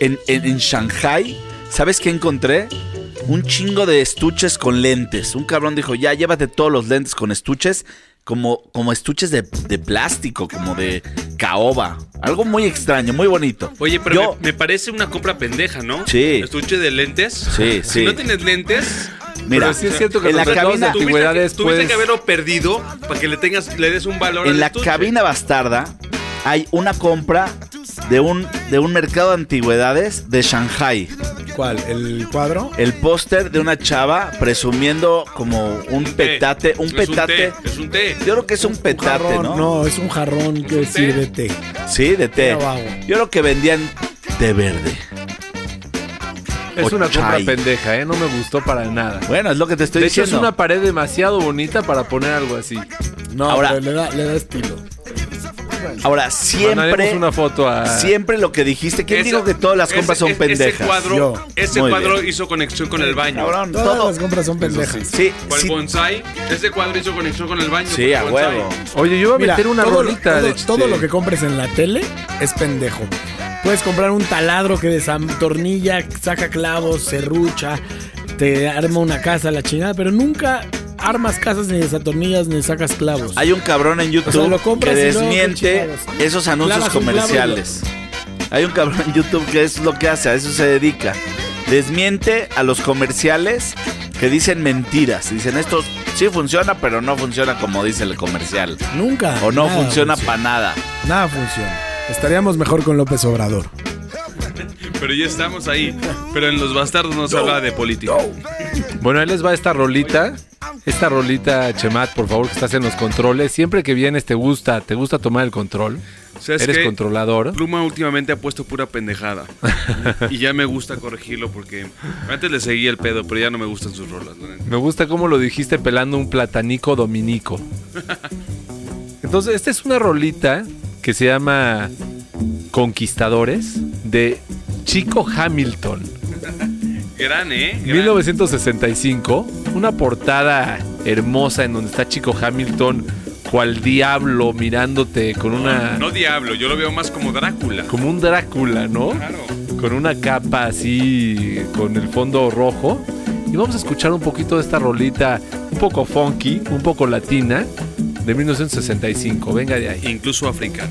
en, 0.00 0.18
en, 0.26 0.44
en 0.44 0.58
Shanghai. 0.58 1.36
¿Sabes 1.70 2.00
qué 2.00 2.10
encontré? 2.10 2.68
Un 3.28 3.42
chingo 3.44 3.86
de 3.86 4.00
estuches 4.00 4.58
con 4.58 4.82
lentes. 4.82 5.34
Un 5.34 5.44
cabrón 5.44 5.74
dijo, 5.74 5.94
ya 5.94 6.14
llévate 6.14 6.48
todos 6.48 6.70
los 6.72 6.88
lentes 6.88 7.14
con 7.14 7.30
estuches, 7.32 7.84
como, 8.26 8.60
como 8.72 8.90
estuches 8.92 9.30
de, 9.30 9.42
de 9.42 9.78
plástico, 9.78 10.48
como 10.48 10.74
de 10.74 11.00
caoba. 11.38 11.96
Algo 12.20 12.44
muy 12.44 12.64
extraño, 12.64 13.12
muy 13.12 13.28
bonito. 13.28 13.72
Oye, 13.78 14.00
pero 14.00 14.14
Yo- 14.16 14.36
me, 14.40 14.48
me 14.48 14.52
parece 14.52 14.90
una 14.90 15.08
compra 15.08 15.38
pendeja, 15.38 15.80
¿no? 15.82 16.04
Sí. 16.08 16.40
Estuche 16.42 16.76
de 16.76 16.90
lentes. 16.90 17.32
Sí, 17.34 17.82
Si 17.84 18.00
sí. 18.00 18.04
no 18.04 18.14
tienes 18.16 18.42
lentes, 18.42 19.10
Mira, 19.46 19.66
Pero 19.66 19.74
sí 19.74 19.86
es 19.86 19.96
cierto 19.96 20.20
que 20.20 20.30
en 20.30 20.36
la 20.36 20.44
de 20.44 20.54
cabina, 20.54 20.90
tuviste 20.90 20.98
antigüedades 21.04 21.52
tuviste 21.52 21.62
puedes... 21.62 21.86
que 21.86 21.92
haberlo 21.92 22.24
perdido 22.24 22.82
para 23.06 23.20
que 23.20 23.28
le 23.28 23.36
tengas, 23.36 23.78
le 23.78 23.90
des 23.90 24.06
un 24.06 24.18
valor 24.18 24.46
en 24.48 24.54
al 24.54 24.60
la 24.60 24.66
estuche. 24.66 24.86
cabina 24.86 25.22
bastarda 25.22 25.84
hay 26.46 26.68
una 26.70 26.94
compra 26.94 27.48
de 28.09 28.20
un, 28.20 28.46
de 28.70 28.78
un 28.78 28.92
mercado 28.92 29.30
de 29.30 29.35
antigüedades 29.35 30.30
de 30.30 30.42
Shanghai. 30.42 31.09
¿Cuál? 31.56 31.78
¿El 31.88 32.28
cuadro? 32.30 32.70
El 32.76 32.92
póster 32.92 33.50
de 33.50 33.59
una 33.59 33.76
chava 33.76 34.30
presumiendo 34.38 35.24
como 35.35 35.80
un 35.90 36.04
petate. 36.04 36.74
Un 36.78 36.87
Es 36.87 36.92
un 36.92 36.96
petate. 36.98 37.37
té, 37.37 37.52
Es 37.64 37.78
un 37.78 37.90
té. 37.90 38.16
Yo 38.24 38.35
creo 38.35 38.46
que 38.46 38.54
es 38.54 38.64
un 38.64 38.76
petate, 38.76 39.24
Jarrón, 39.24 39.42
¿no? 39.42 39.56
No, 39.56 39.87
es 39.87 39.98
un 39.98 40.09
jarrón 40.09 40.62
que 40.64 40.87
sirve 40.87 41.26
té. 41.26 41.50
Sí, 41.88 42.14
de 42.14 42.28
té. 42.28 42.56
Yo 43.06 43.14
creo 43.16 43.30
que 43.30 43.42
vendían 43.42 43.80
té 44.38 44.52
verde. 44.52 44.96
Es 46.76 46.92
O 46.92 46.96
una 46.96 47.06
compra 47.06 47.32
chai. 47.38 47.44
pendeja, 47.44 47.96
¿eh? 47.96 48.04
No 48.04 48.14
me 48.14 48.26
gustó 48.26 48.62
para 48.62 48.85
nada. 48.85 49.18
Bueno, 49.28 49.50
es 49.50 49.56
lo 49.56 49.66
que 49.66 49.76
te 49.76 49.85
estoy 49.85 50.02
de 50.02 50.09
hecho, 50.09 50.20
diciendo. 50.22 50.37
es 50.37 50.48
una 50.50 50.56
pared 50.56 50.80
demasiado 50.82 51.40
bonita 51.40 51.82
para 51.82 52.04
poner 52.04 52.32
algo 52.35 52.54
así. 52.56 52.78
No, 53.35 53.50
Ahora- 53.50 53.70
pero 53.70 53.80
le 53.80 53.92
da, 53.92 54.11
le 54.11 54.24
da 54.24 54.35
estilo. 54.35 54.76
Ahora, 56.03 56.31
siempre, 56.31 57.14
una 57.16 57.33
foto 57.33 57.68
a... 57.68 57.87
siempre 57.87 58.38
lo 58.38 58.53
que 58.53 58.64
dijiste. 58.64 59.05
¿Quién 59.05 59.25
dijo 59.25 59.44
que 59.44 59.55
todas 59.55 59.77
las 59.77 59.88
ese- 59.88 59.96
compras 59.99 60.18
son 60.18 60.31
ese- 60.31 60.38
pendejas? 60.38 60.75
Ese 60.81 60.85
cuadro, 60.87 61.16
Yo. 61.16 61.46
ese 61.57 61.81
Muy 61.81 61.90
cuadro 61.90 62.14
bien. 62.14 62.29
hizo 62.29 62.49
conexión 62.49 62.88
con 62.88 63.03
el 63.03 63.14
baño. 63.14 63.37
Cabrón, 63.44 63.72
Todas 63.72 63.87
todo. 63.99 64.09
las 64.11 64.18
compras 64.18 64.46
son 64.46 64.59
pendejas. 64.59 65.07
Sí, 65.07 65.33
O 65.51 65.55
el 65.57 65.61
sí, 65.62 65.68
bonsai, 65.68 66.22
ese 66.51 66.70
cuadro 66.70 66.99
hizo 66.99 67.14
conexión 67.14 67.49
con 67.49 67.61
el 67.61 67.68
baño. 67.70 67.88
sí, 67.94 68.12
a 68.14 68.20
con 68.22 68.29
el 68.29 68.33
bonsai. 68.33 68.57
huevo. 68.59 68.68
Oye, 68.96 69.20
yo 69.20 69.29
voy 69.29 69.37
a 69.37 69.38
Mira, 69.38 69.53
meter 69.57 69.66
una 69.68 69.85
todo, 69.85 69.94
lo- 69.94 70.03
rolita 70.03 70.35
todo, 70.40 70.42
de 70.42 70.53
todo 70.55 70.77
este- 70.79 70.90
lo 70.90 71.01
que 71.01 71.09
compres 71.09 71.42
en 71.42 71.57
la 71.59 71.68
tele 71.68 72.03
es 72.40 72.53
pendejo. 72.55 73.03
Puedes 73.62 73.83
comprar 73.83 74.11
un 74.12 74.22
taladro 74.25 74.79
que 74.79 74.88
desatornilla, 74.88 76.05
saca 76.22 76.49
clavos, 76.49 77.03
serrucha, 77.03 77.79
te 78.38 78.68
arma 78.68 79.01
una 79.01 79.20
casa, 79.20 79.51
la 79.51 79.62
chingada, 79.62 79.94
pero 79.94 80.11
nunca 80.12 80.61
armas 81.07 81.38
casas 81.38 81.69
ni 81.69 81.79
desatornillas 81.79 82.49
ni 82.49 82.62
sacas 82.62 82.92
clavos. 82.92 83.33
Hay 83.37 83.53
un 83.53 83.61
cabrón 83.61 84.01
en 84.01 84.11
YouTube 84.11 84.29
O 84.29 84.33
sea, 84.33 84.49
lo 84.49 84.59
compras 84.59 84.95
que 84.95 85.05
desmiente 85.05 85.88
esos 86.19 86.49
anuncios 86.49 86.79
Clavas 86.79 86.92
comerciales. 86.92 87.83
Hay 88.51 88.64
un 88.64 88.73
cabrón 88.73 89.01
en 89.07 89.14
YouTube 89.14 89.45
que 89.47 89.62
es 89.62 89.79
lo 89.81 89.95
que 89.95 90.09
hace, 90.09 90.29
a 90.29 90.35
eso 90.35 90.51
se 90.51 90.66
dedica. 90.66 91.14
Desmiente 91.71 92.49
a 92.57 92.62
los 92.62 92.81
comerciales 92.81 93.75
que 94.19 94.29
dicen 94.29 94.62
mentiras. 94.62 95.31
Dicen 95.31 95.57
esto 95.57 95.83
sí 96.16 96.29
funciona, 96.29 96.75
pero 96.75 97.01
no 97.01 97.16
funciona 97.16 97.59
como 97.59 97.85
dice 97.85 98.03
el 98.05 98.16
comercial. 98.16 98.77
Nunca. 98.97 99.38
O 99.45 99.53
no 99.53 99.69
funciona 99.69 100.16
para 100.16 100.38
nada. 100.38 100.75
Nada 101.07 101.29
funciona. 101.29 101.79
Estaríamos 102.09 102.57
mejor 102.57 102.83
con 102.83 102.97
López 102.97 103.25
Obrador. 103.25 103.66
Pero 104.99 105.12
ya 105.14 105.27
estamos 105.27 105.69
ahí. 105.69 105.97
Pero 106.33 106.49
en 106.49 106.59
Los 106.59 106.75
Bastardos 106.75 107.14
no 107.14 107.29
se 107.29 107.37
habla 107.37 107.61
de 107.61 107.73
política. 107.73 108.14
Bueno, 109.03 109.21
ahí 109.21 109.27
les 109.27 109.45
va 109.45 109.55
esta 109.55 109.73
rolita. 109.73 110.35
Esta 110.85 111.09
rolita, 111.09 111.74
Chemat, 111.74 112.14
por 112.14 112.29
favor, 112.29 112.46
que 112.46 112.52
estás 112.55 112.74
en 112.74 112.83
los 112.83 112.94
controles. 112.94 113.52
Siempre 113.52 113.83
que 113.83 113.94
vienes 113.94 114.24
te 114.24 114.35
gusta, 114.35 114.81
te 114.81 114.94
gusta 114.94 115.18
tomar 115.18 115.44
el 115.44 115.50
control. 115.50 115.98
¿Sabes 116.40 116.62
Eres 116.62 116.79
qué? 116.79 116.85
controlador. 116.85 117.52
Pluma 117.55 117.83
últimamente 117.83 118.33
ha 118.33 118.37
puesto 118.37 118.64
pura 118.64 118.87
pendejada. 118.87 119.46
y 120.31 120.38
ya 120.38 120.52
me 120.52 120.64
gusta 120.66 120.96
corregirlo 120.96 121.50
porque 121.50 121.87
antes 122.29 122.50
le 122.50 122.61
seguía 122.61 122.90
el 122.90 122.98
pedo, 122.98 123.24
pero 123.24 123.40
ya 123.40 123.50
no 123.50 123.59
me 123.59 123.66
gustan 123.66 123.94
sus 123.94 124.11
rolas. 124.11 124.37
la 124.38 124.48
neta. 124.48 124.64
Me 124.68 124.76
gusta 124.76 125.07
cómo 125.09 125.29
lo 125.29 125.38
dijiste 125.38 125.79
pelando 125.79 126.18
un 126.18 126.29
platanico 126.31 126.94
dominico. 126.94 127.59
Entonces, 129.22 129.55
esta 129.55 129.70
es 129.70 129.85
una 129.85 129.98
rolita 129.98 130.64
que 131.02 131.14
se 131.14 131.24
llama 131.26 131.88
Conquistadores 132.70 133.76
de 134.05 134.38
Chico 134.85 135.26
Hamilton. 135.29 136.02
Gran, 137.18 137.52
¿eh? 137.52 137.81
Gran. 137.83 137.98
1965, 137.98 139.46
una 139.74 139.92
portada 139.92 140.79
hermosa 141.05 141.64
en 141.64 141.72
donde 141.72 141.90
está 141.90 142.09
Chico 142.09 142.37
Hamilton 142.40 143.07
cual 143.50 143.81
diablo 143.81 144.52
mirándote 144.52 145.35
con 145.35 145.55
una 145.55 145.96
No 145.98 146.11
diablo, 146.11 146.55
yo 146.55 146.68
lo 146.68 146.76
veo 146.76 146.90
más 146.90 147.11
como 147.11 147.33
Drácula. 147.33 147.85
como 147.85 148.11
un 148.11 148.20
Drácula, 148.20 148.88
¿no? 148.88 149.11
Claro. 149.11 149.38
Con 149.81 149.92
una 149.92 150.14
capa 150.20 150.66
así 150.66 151.61
con 151.76 151.96
el 151.96 152.09
fondo 152.09 152.50
rojo 152.50 153.00
y 153.46 153.57
vamos 153.57 153.74
a 153.74 153.79
escuchar 153.79 154.12
un 154.12 154.20
poquito 154.20 154.57
de 154.57 154.62
esta 154.62 154.79
rolita 154.79 155.40
un 155.70 155.79
poco 155.79 156.05
funky, 156.05 156.61
un 156.70 156.83
poco 156.83 157.07
latina 157.07 157.64
de 158.24 158.35
1965. 158.35 159.52
Venga 159.52 159.76
de 159.76 159.88
ahí. 159.88 160.02
Incluso 160.07 160.48
africana. 160.48 160.90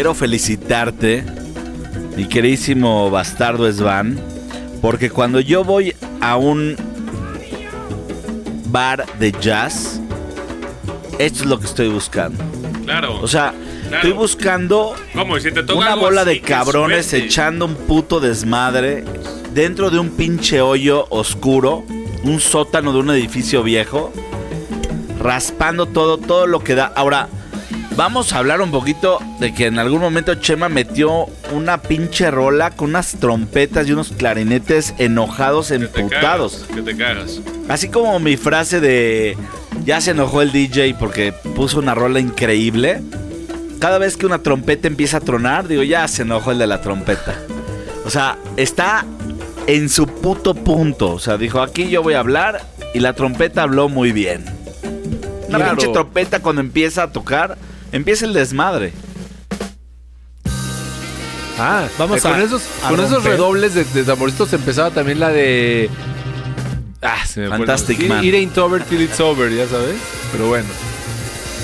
Quiero 0.00 0.14
felicitarte, 0.14 1.22
mi 2.16 2.24
queridísimo 2.26 3.10
bastardo 3.10 3.70
Svan, 3.70 4.18
porque 4.80 5.10
cuando 5.10 5.40
yo 5.40 5.62
voy 5.62 5.94
a 6.22 6.38
un 6.38 6.74
bar 8.68 9.04
de 9.18 9.30
jazz, 9.30 10.00
esto 11.18 11.42
es 11.42 11.44
lo 11.44 11.60
que 11.60 11.66
estoy 11.66 11.88
buscando. 11.88 12.42
Claro. 12.86 13.20
O 13.20 13.28
sea, 13.28 13.52
Estoy 13.92 14.12
buscando 14.12 14.94
¿Cómo? 15.12 15.36
¿Y 15.36 15.42
si 15.42 15.52
te 15.52 15.64
toca 15.64 15.78
una 15.78 15.96
bola 15.96 16.24
de 16.24 16.40
cabrones 16.40 17.06
suerte. 17.06 17.26
echando 17.26 17.66
un 17.66 17.74
puto 17.74 18.20
desmadre 18.20 19.04
dentro 19.52 19.90
de 19.90 19.98
un 19.98 20.10
pinche 20.10 20.62
hoyo 20.62 21.08
oscuro, 21.10 21.84
un 22.22 22.40
sótano 22.40 22.94
de 22.94 23.00
un 23.00 23.10
edificio 23.10 23.62
viejo, 23.62 24.14
raspando 25.18 25.84
todo, 25.84 26.16
todo 26.16 26.46
lo 26.46 26.60
que 26.60 26.74
da. 26.74 26.86
Ahora, 26.86 27.28
vamos 28.00 28.32
a 28.32 28.38
hablar 28.38 28.62
un 28.62 28.70
poquito 28.70 29.18
de 29.40 29.52
que 29.52 29.66
en 29.66 29.78
algún 29.78 30.00
momento 30.00 30.34
Chema 30.36 30.70
metió 30.70 31.26
una 31.52 31.82
pinche 31.82 32.30
rola 32.30 32.70
con 32.70 32.88
unas 32.88 33.16
trompetas 33.20 33.86
y 33.86 33.92
unos 33.92 34.08
clarinetes 34.12 34.94
enojados, 34.96 35.70
emputados. 35.70 36.64
Que 36.74 36.80
te 36.80 36.96
cagas. 36.96 37.42
Así 37.68 37.90
como 37.90 38.18
mi 38.18 38.38
frase 38.38 38.80
de 38.80 39.36
ya 39.84 40.00
se 40.00 40.12
enojó 40.12 40.40
el 40.40 40.50
DJ 40.50 40.94
porque 40.94 41.34
puso 41.54 41.78
una 41.78 41.94
rola 41.94 42.20
increíble. 42.20 43.02
Cada 43.80 43.98
vez 43.98 44.16
que 44.16 44.24
una 44.24 44.38
trompeta 44.38 44.88
empieza 44.88 45.18
a 45.18 45.20
tronar, 45.20 45.68
digo, 45.68 45.82
ya 45.82 46.08
se 46.08 46.22
enojó 46.22 46.52
el 46.52 46.58
de 46.58 46.68
la 46.68 46.80
trompeta. 46.80 47.34
O 48.06 48.08
sea, 48.08 48.38
está 48.56 49.04
en 49.66 49.90
su 49.90 50.06
puto 50.06 50.54
punto. 50.54 51.10
O 51.10 51.18
sea, 51.18 51.36
dijo, 51.36 51.60
aquí 51.60 51.90
yo 51.90 52.02
voy 52.02 52.14
a 52.14 52.20
hablar 52.20 52.62
y 52.94 53.00
la 53.00 53.12
trompeta 53.12 53.62
habló 53.62 53.90
muy 53.90 54.12
bien. 54.12 54.46
Una 55.50 55.58
Claro. 55.58 55.76
pinche 55.76 55.92
trompeta 55.92 56.40
cuando 56.40 56.62
empieza 56.62 57.02
a 57.02 57.12
tocar, 57.12 57.58
empieza 57.92 58.24
el 58.26 58.32
desmadre. 58.32 58.92
Ah, 61.58 61.86
Vamos 61.98 62.18
eh, 62.18 62.22
con 62.22 62.34
a- 62.34 62.42
esos, 62.42 62.62
a 62.84 62.88
con 62.88 63.00
esos 63.00 63.22
redobles 63.22 63.74
de, 63.74 63.84
de 63.84 64.04
tamboritos 64.04 64.52
empezaba 64.52 64.90
también 64.90 65.20
la 65.20 65.28
de. 65.28 65.90
Ah, 67.02 67.24
se 67.26 67.40
me 67.40 67.48
Fantastic. 67.48 68.00
Man. 68.08 68.24
It 68.24 68.34
ain't 68.34 68.56
over 68.58 68.82
till 68.82 69.00
it's 69.02 69.20
over, 69.20 69.50
ya 69.50 69.66
sabes. 69.66 69.96
Pero 70.32 70.48
bueno. 70.48 70.68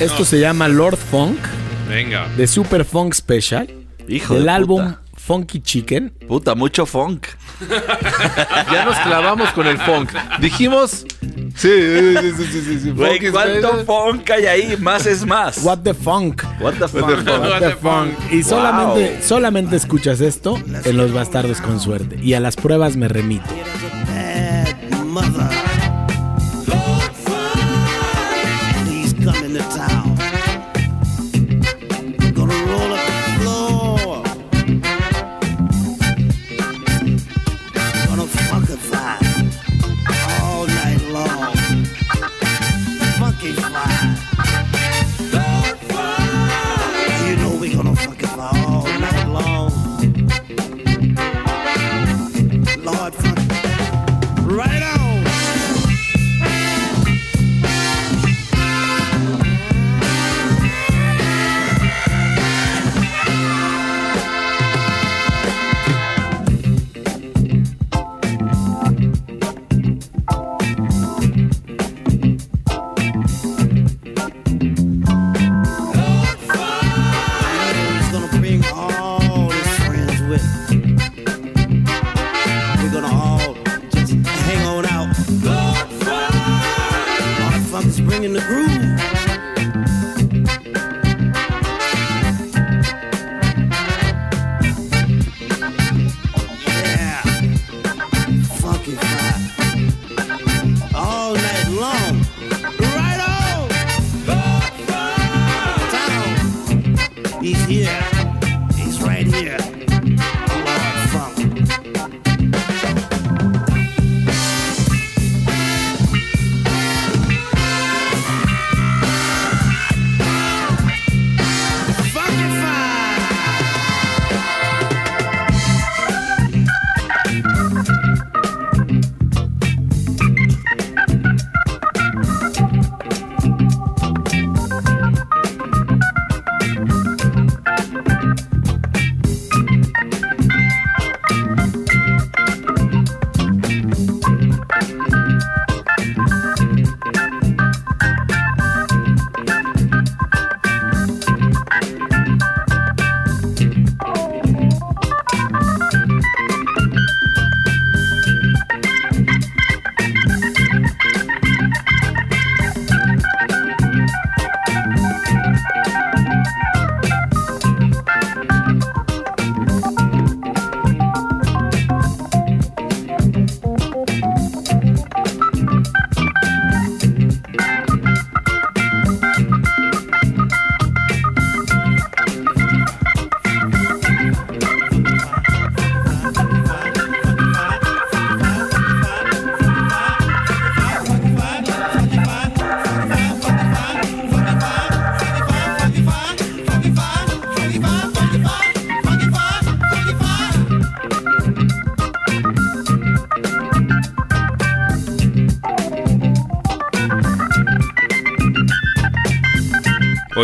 Esto 0.01 0.25
se 0.27 0.39
llama 0.41 0.69
Lord 0.69 0.99
Funk 0.99 1.39
Venga. 1.89 2.29
de 2.37 2.47
Super 2.47 2.85
Funk 2.85 3.15
Special 3.15 3.67
Hijo 4.09 4.35
del 4.35 4.45
de 4.45 4.51
álbum 4.51 4.83
puta. 4.85 5.01
Funky 5.15 5.61
Chicken. 5.61 6.11
Puta, 6.29 6.55
mucho 6.55 6.85
funk. 6.85 7.27
Ya 8.71 8.85
nos 8.85 8.97
clavamos 8.99 9.51
con 9.53 9.67
el 9.67 9.79
funk. 9.79 10.11
Dijimos. 10.41 11.07
Sí, 11.57 11.69
sí, 11.71 12.15
sí, 12.21 12.33
sí, 12.37 12.45
sí, 12.53 12.61
sí, 12.63 12.81
sí, 12.81 12.91
Güey, 12.91 13.19
funk 13.19 13.33
¿cuánto 13.33 13.69
better. 13.73 13.87
funk 13.87 14.31
hay 14.31 14.47
ahí? 14.47 14.77
Más 14.79 15.07
es 15.07 15.25
más. 15.25 15.59
What 15.65 15.79
the 15.79 15.95
Funk. 15.95 16.43
What 16.61 16.75
the 16.75 16.87
fuck? 16.87 17.03
What 17.09 17.61
the 17.61 17.77
funk. 17.77 18.13
Y 18.31 18.43
solamente, 18.43 19.23
solamente 19.23 19.77
escuchas 19.77 20.21
esto 20.21 20.59
en 20.85 20.97
Los 20.99 21.13
Bastardos 21.15 21.63
con 21.63 21.81
Suerte. 21.81 22.19
Y 22.23 22.35
a 22.35 22.41
las 22.41 22.57
pruebas 22.57 22.97
me 22.97 23.09
remito. 23.09 23.47
bad 24.07 25.05
mother. 25.07 25.86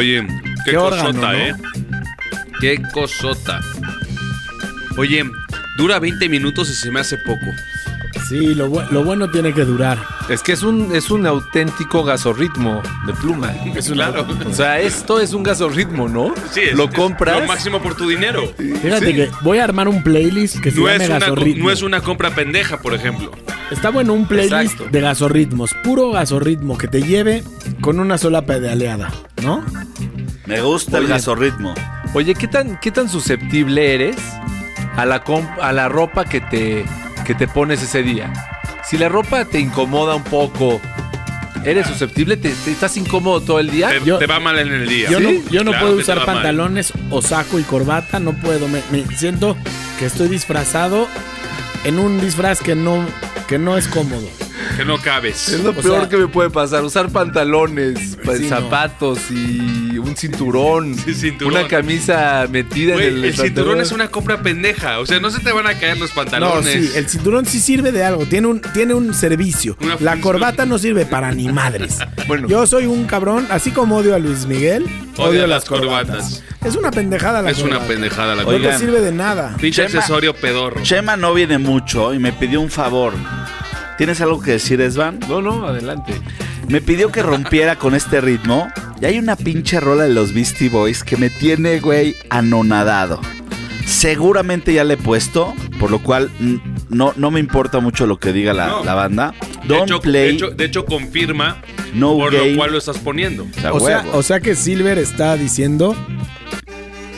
Oye, 0.03 0.26
qué, 0.64 0.70
Qué 0.72 0.76
cosota, 0.76 1.09
órgano, 1.09 1.20
¿no? 1.20 1.32
¿eh? 1.32 1.55
Qué 2.61 2.82
cosota. 2.92 3.61
Oye, 4.96 5.24
dura 5.78 5.98
20 6.00 6.28
minutos 6.28 6.68
y 6.70 6.74
se 6.74 6.90
me 6.90 7.00
hace 7.00 7.16
poco. 7.18 7.46
Sí, 8.28 8.55
lo, 8.55 8.68
bu- 8.70 8.88
lo 8.90 9.05
bueno 9.05 9.30
tiene 9.30 9.53
que 9.53 9.64
durar. 9.64 9.98
Es 10.28 10.42
que 10.42 10.53
es 10.53 10.62
un, 10.62 10.94
es 10.94 11.11
un 11.11 11.26
auténtico 11.26 12.03
gasorritmo 12.05 12.82
de 13.07 13.12
pluma. 13.14 13.53
Es 13.76 13.90
claro. 13.90 14.26
O 14.48 14.53
sea, 14.53 14.80
esto 14.80 15.20
es 15.20 15.32
un 15.34 15.42
gasorritmo, 15.42 16.09
¿no? 16.09 16.32
Sí, 16.50 16.61
es, 16.61 16.74
Lo 16.74 16.84
es 16.84 16.94
compras. 16.94 17.40
Lo 17.40 17.46
máximo 17.46 17.80
por 17.82 17.94
tu 17.94 18.09
dinero. 18.09 18.53
Fíjate 18.57 19.14
que 19.14 19.30
voy 19.42 19.59
a 19.59 19.64
armar 19.64 19.88
un 19.88 20.03
playlist 20.03 20.61
que 20.61 20.70
se 20.70 20.80
No 20.80 20.86
llame 20.86 21.05
es, 21.05 21.11
una, 21.11 21.18
Gasorritmo. 21.20 21.64
no 21.64 21.70
es 21.70 21.82
una 21.82 22.00
compra 22.00 22.30
pendeja, 22.34 22.80
por 22.80 22.94
ejemplo. 22.94 23.30
Está 23.70 23.90
bueno 23.90 24.12
un 24.12 24.26
playlist 24.26 24.72
Exacto. 24.74 24.88
de 24.90 25.00
gasorritmos. 25.00 25.74
Puro 25.82 26.11
gasorritmo 26.12 26.76
que 26.78 26.88
te 26.88 27.03
lleve 27.03 27.42
con 27.80 27.98
una 28.00 28.18
sola 28.18 28.42
pedaleada, 28.46 29.11
¿no? 29.42 29.64
Me 30.53 30.61
gusta 30.62 30.98
el 30.98 31.07
gasorritmo. 31.09 31.74
Oye, 32.14 32.34
¿qué 32.34 32.46
tan, 32.48 32.78
qué 32.80 32.90
tan 32.90 33.09
susceptible 33.09 33.94
eres 33.94 34.16
a 34.96 35.05
la, 35.07 35.22
a 35.61 35.72
la 35.72 35.88
ropa 35.88 36.24
que 36.24 36.40
te, 36.40 36.84
que 37.26 37.34
te 37.34 37.48
pones 37.48 37.82
ese 37.82 38.03
día? 38.03 38.32
Si 38.84 38.98
la 38.98 39.09
ropa 39.09 39.44
te 39.46 39.59
incomoda 39.61 40.14
un 40.14 40.24
poco, 40.24 40.80
¿eres 41.64 41.86
susceptible? 41.86 42.36
¿Te, 42.36 42.50
te- 42.50 42.72
estás 42.72 42.96
incómodo 42.96 43.40
todo 43.40 43.59
el 43.61 43.70
día? 43.70 43.88
Te, 43.88 44.05
Yo- 44.05 44.18
te 44.18 44.26
va 44.26 44.40
mal 44.40 44.59
en 44.59 44.72
el 44.72 44.88
día. 44.88 45.09
Yo 45.11 45.18
¿Sí? 45.20 45.42
no, 45.44 45.50
yo 45.50 45.64
no 45.64 45.70
Claro 45.70 45.86
puedo 45.86 45.98
usar 46.00 46.16
mal. 46.18 46.26
pantalones 46.26 46.92
o 47.11 47.22
saco 47.22 47.59
y 47.59 47.62
corbata, 47.62 48.20
no 48.20 48.32
puedo. 48.34 48.68
Me, 48.68 48.82
me 48.90 49.05
siento 49.16 49.57
que 49.98 50.07
estoy 50.07 50.28
disfrazado 50.28 51.09
en 51.84 51.98
un 51.98 52.20
disfraz 52.20 52.61
que 52.61 52.74
no, 52.74 53.07
que 53.48 53.59
no 53.59 53.76
es 53.78 53.88
cómodo. 53.88 54.28
Que 54.76 54.84
no 54.84 54.98
cabes. 54.98 55.48
Es 55.48 55.61
lo 55.64 55.70
O 55.70 55.74
peor 55.74 56.00
sea- 56.00 56.09
que 56.09 56.16
me 56.16 56.28
puede 56.28 56.50
pasar. 56.50 56.84
Usar 56.84 57.09
pantalones, 57.11 58.18
no. 58.24 58.48
zapatos 58.48 59.18
y 59.30 59.91
un 60.13 60.17
cinturón. 60.17 60.95
Sí, 61.05 61.15
cinturón. 61.15 61.55
Una 61.55 61.69
camisa 61.69 62.47
metida 62.51 62.95
en 62.95 63.01
el, 63.01 63.25
el 63.25 63.37
cinturón 63.37 63.81
es 63.81 63.93
una 63.93 64.09
compra 64.09 64.41
pendeja. 64.43 65.01
O 65.01 65.07
sea, 65.07 65.19
no 65.21 65.31
se 65.31 65.41
te 65.41 65.53
van 65.53 65.67
a 65.67 65.75
caer 65.75 65.99
los 65.99 66.11
No, 66.11 66.17
pantalones. 66.17 66.73
sí, 66.73 66.93
el 66.97 67.09
cinturón 67.09 67.47
sí 67.47 67.59
sirve 67.61 67.93
de 67.93 68.05
algo, 68.05 68.27
tiene 68.27 68.47
un, 68.47 68.61
tiene 68.61 68.95
un 68.95 69.13
servicio. 69.15 69.77
Una 69.81 69.97
La 70.01 70.17
corbata 70.21 70.65
no 70.67 70.79
sirve 70.79 71.07
para 71.07 71.33
ni 71.33 71.49
madres. 71.51 71.99
Bueno. 72.29 72.47
Yo 72.49 72.67
soy 72.67 72.87
un 72.87 73.05
cabrón, 73.07 73.47
así 73.51 73.73
como 73.73 73.97
odio 73.97 74.15
a 74.15 74.19
Luis 74.19 74.47
Miguel, 74.47 74.87
odio 75.19 75.41
las 75.41 75.49
las 75.49 75.65
corbatas. 75.65 76.07
corbatas. 76.07 76.43
Es 76.65 76.77
una 76.77 76.91
pendejada 76.93 77.43
la 77.43 77.51
Es 77.51 77.59
una 77.59 77.71
corbata. 77.79 77.89
pendejada 77.89 78.35
la 78.37 78.45
No 78.45 78.51
te 78.51 78.79
sirve 78.79 79.01
de 79.01 79.13
nada. 79.13 79.57
Pinche 79.61 79.83
accesorio 79.83 80.33
pedorro. 80.35 80.83
Chema 80.83 81.17
no 81.17 81.35
viene 81.35 81.59
mucho 81.59 82.15
y 82.15 82.19
me 82.21 82.33
pidió 82.33 82.61
un 82.61 82.71
favor. 82.71 83.13
¿Tienes 83.99 84.21
algo 84.21 84.41
que 84.41 84.53
decir, 84.53 84.81
Esvan? 84.81 85.19
No, 85.29 85.43
no, 85.43 85.67
adelante. 85.67 86.15
Me 86.69 86.81
pidió 86.81 87.11
que 87.11 87.23
rompiera 87.23 87.77
con 87.77 87.95
este 87.95 88.21
ritmo. 88.21 88.69
Y 89.03 89.05
hay 89.05 89.18
una 89.18 89.34
pinche 89.36 89.80
rola 89.80 90.05
de 90.05 90.11
los 90.14 90.32
Beastie 90.32 90.68
Boys 90.68 91.03
que 91.03 91.16
me 91.16 91.28
tiene, 91.28 91.80
güey, 91.80 92.14
anonadado. 92.30 93.20
Seguramente 93.84 94.72
ya 94.72 94.84
le 94.84 94.94
he 94.94 94.96
puesto, 94.96 95.55
por 95.80 95.90
lo 95.90 96.00
cual 96.00 96.30
mm, 96.38 96.57
no, 96.88 97.12
no 97.16 97.32
me 97.32 97.40
importa 97.40 97.80
mucho 97.80 98.07
lo 98.07 98.20
que 98.20 98.32
diga 98.32 98.53
la, 98.53 98.68
No. 98.68 98.84
la 98.84 98.94
banda. 98.94 99.34
De 99.64 99.68
Don't 99.74 99.90
hecho, 99.90 100.00
play, 100.00 100.28
de, 100.28 100.30
hecho, 100.34 100.50
de 100.50 100.64
hecho, 100.64 100.84
confirma 100.86 101.61
no 101.94 102.16
por 102.16 102.32
game. 102.32 102.50
lo 102.53 102.57
cual 102.57 102.72
lo 102.72 102.78
estás 102.78 102.98
poniendo. 102.98 103.42
O 103.44 103.61
sea, 103.61 103.72
O 103.72 103.80
sea, 103.80 103.98
huevo. 104.03 104.18
o 104.18 104.22
sea 104.22 104.38
que 104.40 104.55
Silver 104.55 104.98
está 104.98 105.36
diciendo 105.36 105.96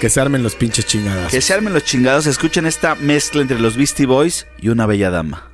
que 0.01 0.09
se 0.09 0.21
armen 0.21 0.43
los 0.43 0.55
pinches 0.55 0.87
chingadas. 0.87 1.31
que 1.31 1.41
se 1.43 1.53
armen 1.53 1.75
los 1.75 1.85
chingados. 1.85 2.27
Escuchen 2.27 2.65
esta 2.67 2.95
mezcla 2.95 3.43
entre 3.43 3.59
los 3.59 3.77
Beastie 3.77 4.07
Boys 4.07 4.47
y 4.59 4.69
una 4.71 4.87
bella 4.87 5.11
dama. 5.11 5.51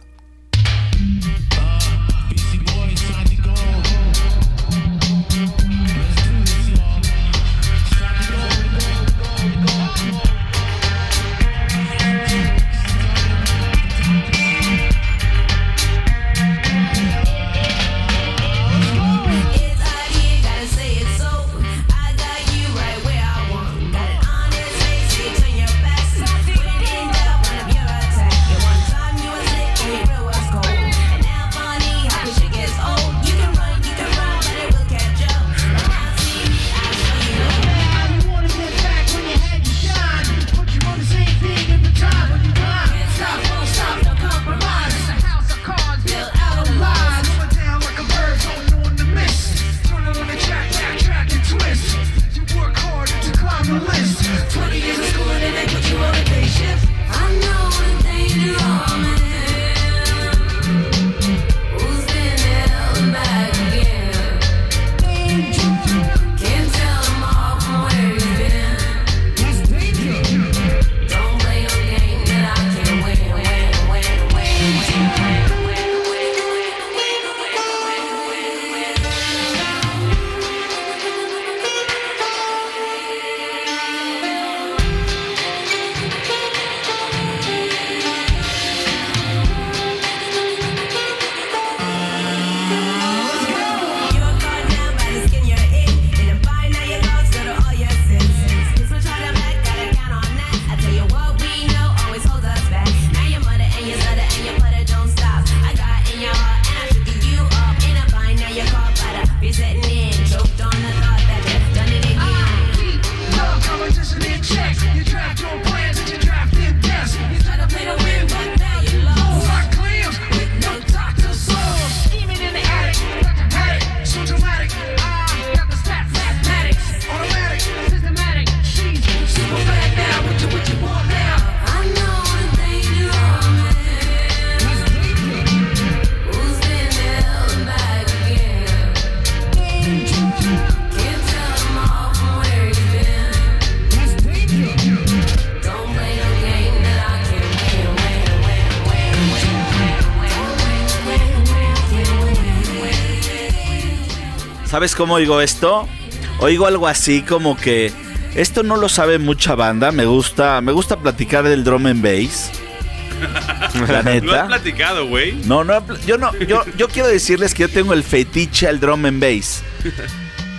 ¿Sabes 154.80 154.94
cómo 154.94 155.12
oigo 155.16 155.42
esto? 155.42 155.86
Oigo 156.38 156.66
algo 156.66 156.88
así 156.88 157.20
como 157.20 157.54
que 157.54 157.92
esto 158.34 158.62
no 158.62 158.78
lo 158.78 158.88
sabe 158.88 159.18
mucha 159.18 159.54
banda. 159.54 159.92
Me 159.92 160.06
gusta, 160.06 160.62
me 160.62 160.72
gusta 160.72 160.98
platicar 160.98 161.46
del 161.46 161.64
drum 161.64 161.84
and 161.84 162.02
bass. 162.02 162.50
La 163.74 163.88
Lo 163.90 163.98
has 163.98 164.04
neta. 164.06 164.46
platicado, 164.46 165.06
güey. 165.06 165.32
No, 165.44 165.64
no, 165.64 165.84
yo 166.06 166.16
no, 166.16 166.34
yo, 166.38 166.64
yo 166.78 166.88
quiero 166.88 167.08
decirles 167.08 167.52
que 167.52 167.64
yo 167.64 167.68
tengo 167.68 167.92
el 167.92 168.02
fetiche 168.02 168.68
al 168.68 168.80
drum 168.80 169.04
and 169.04 169.20
bass. 169.20 169.62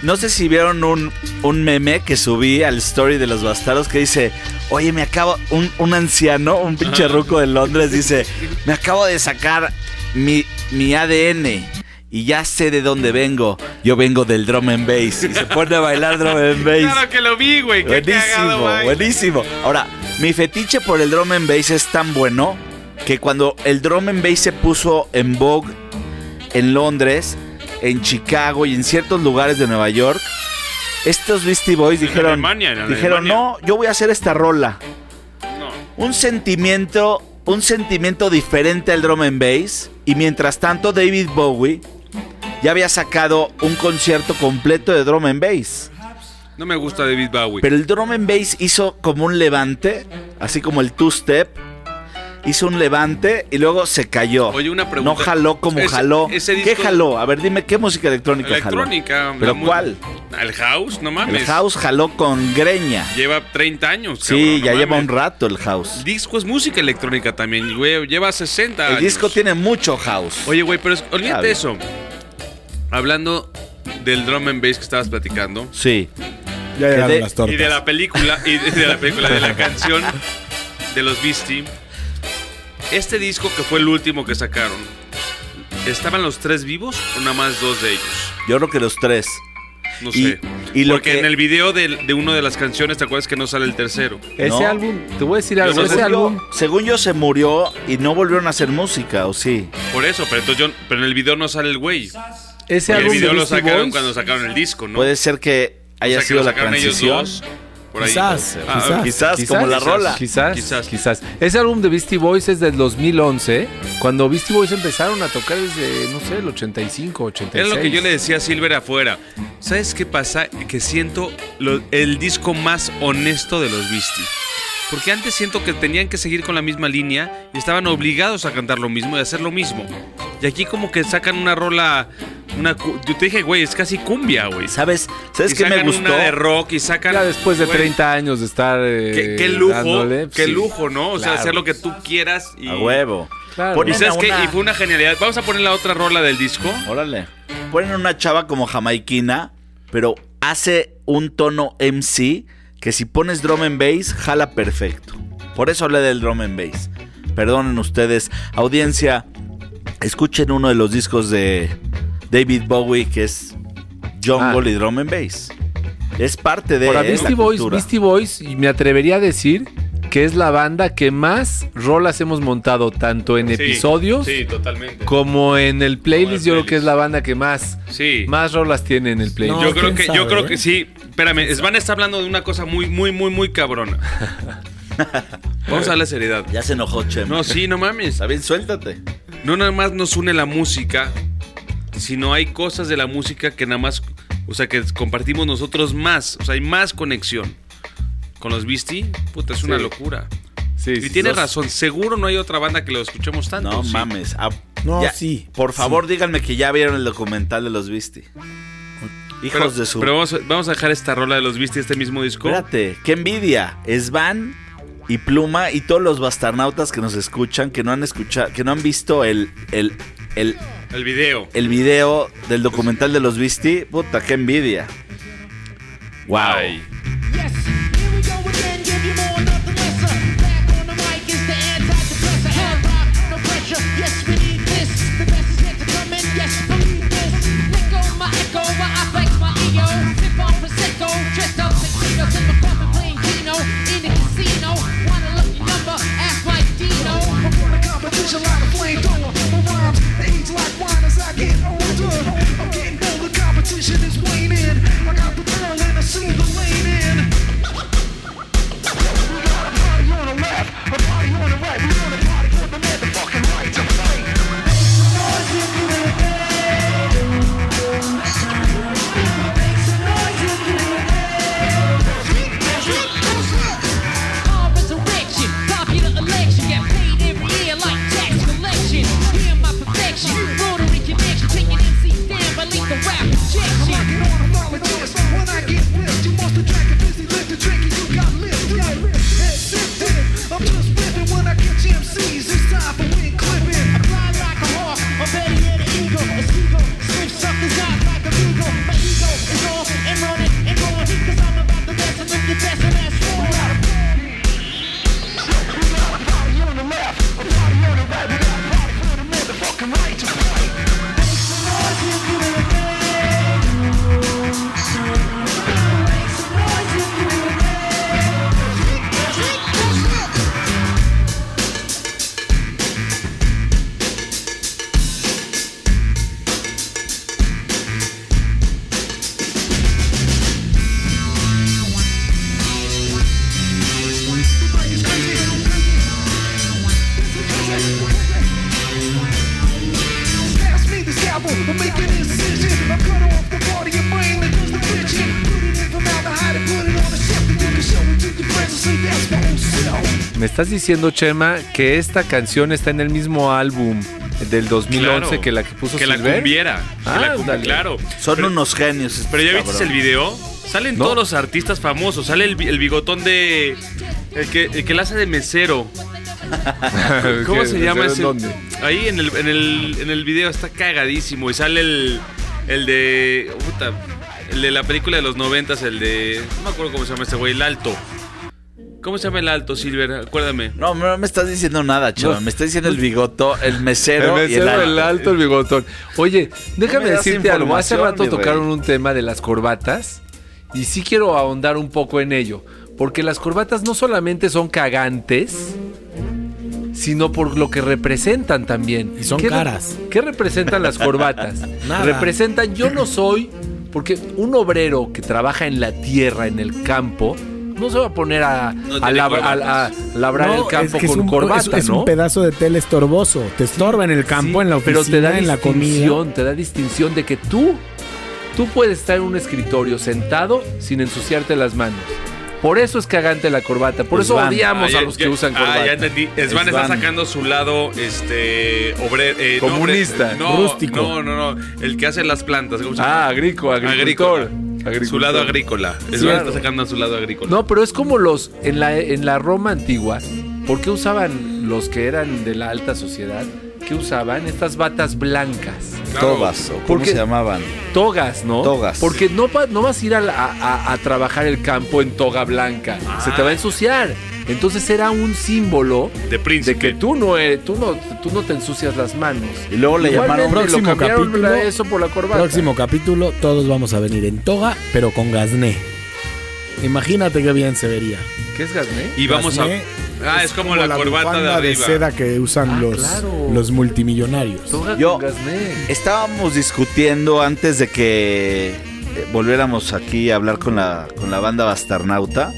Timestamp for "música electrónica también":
66.46-67.78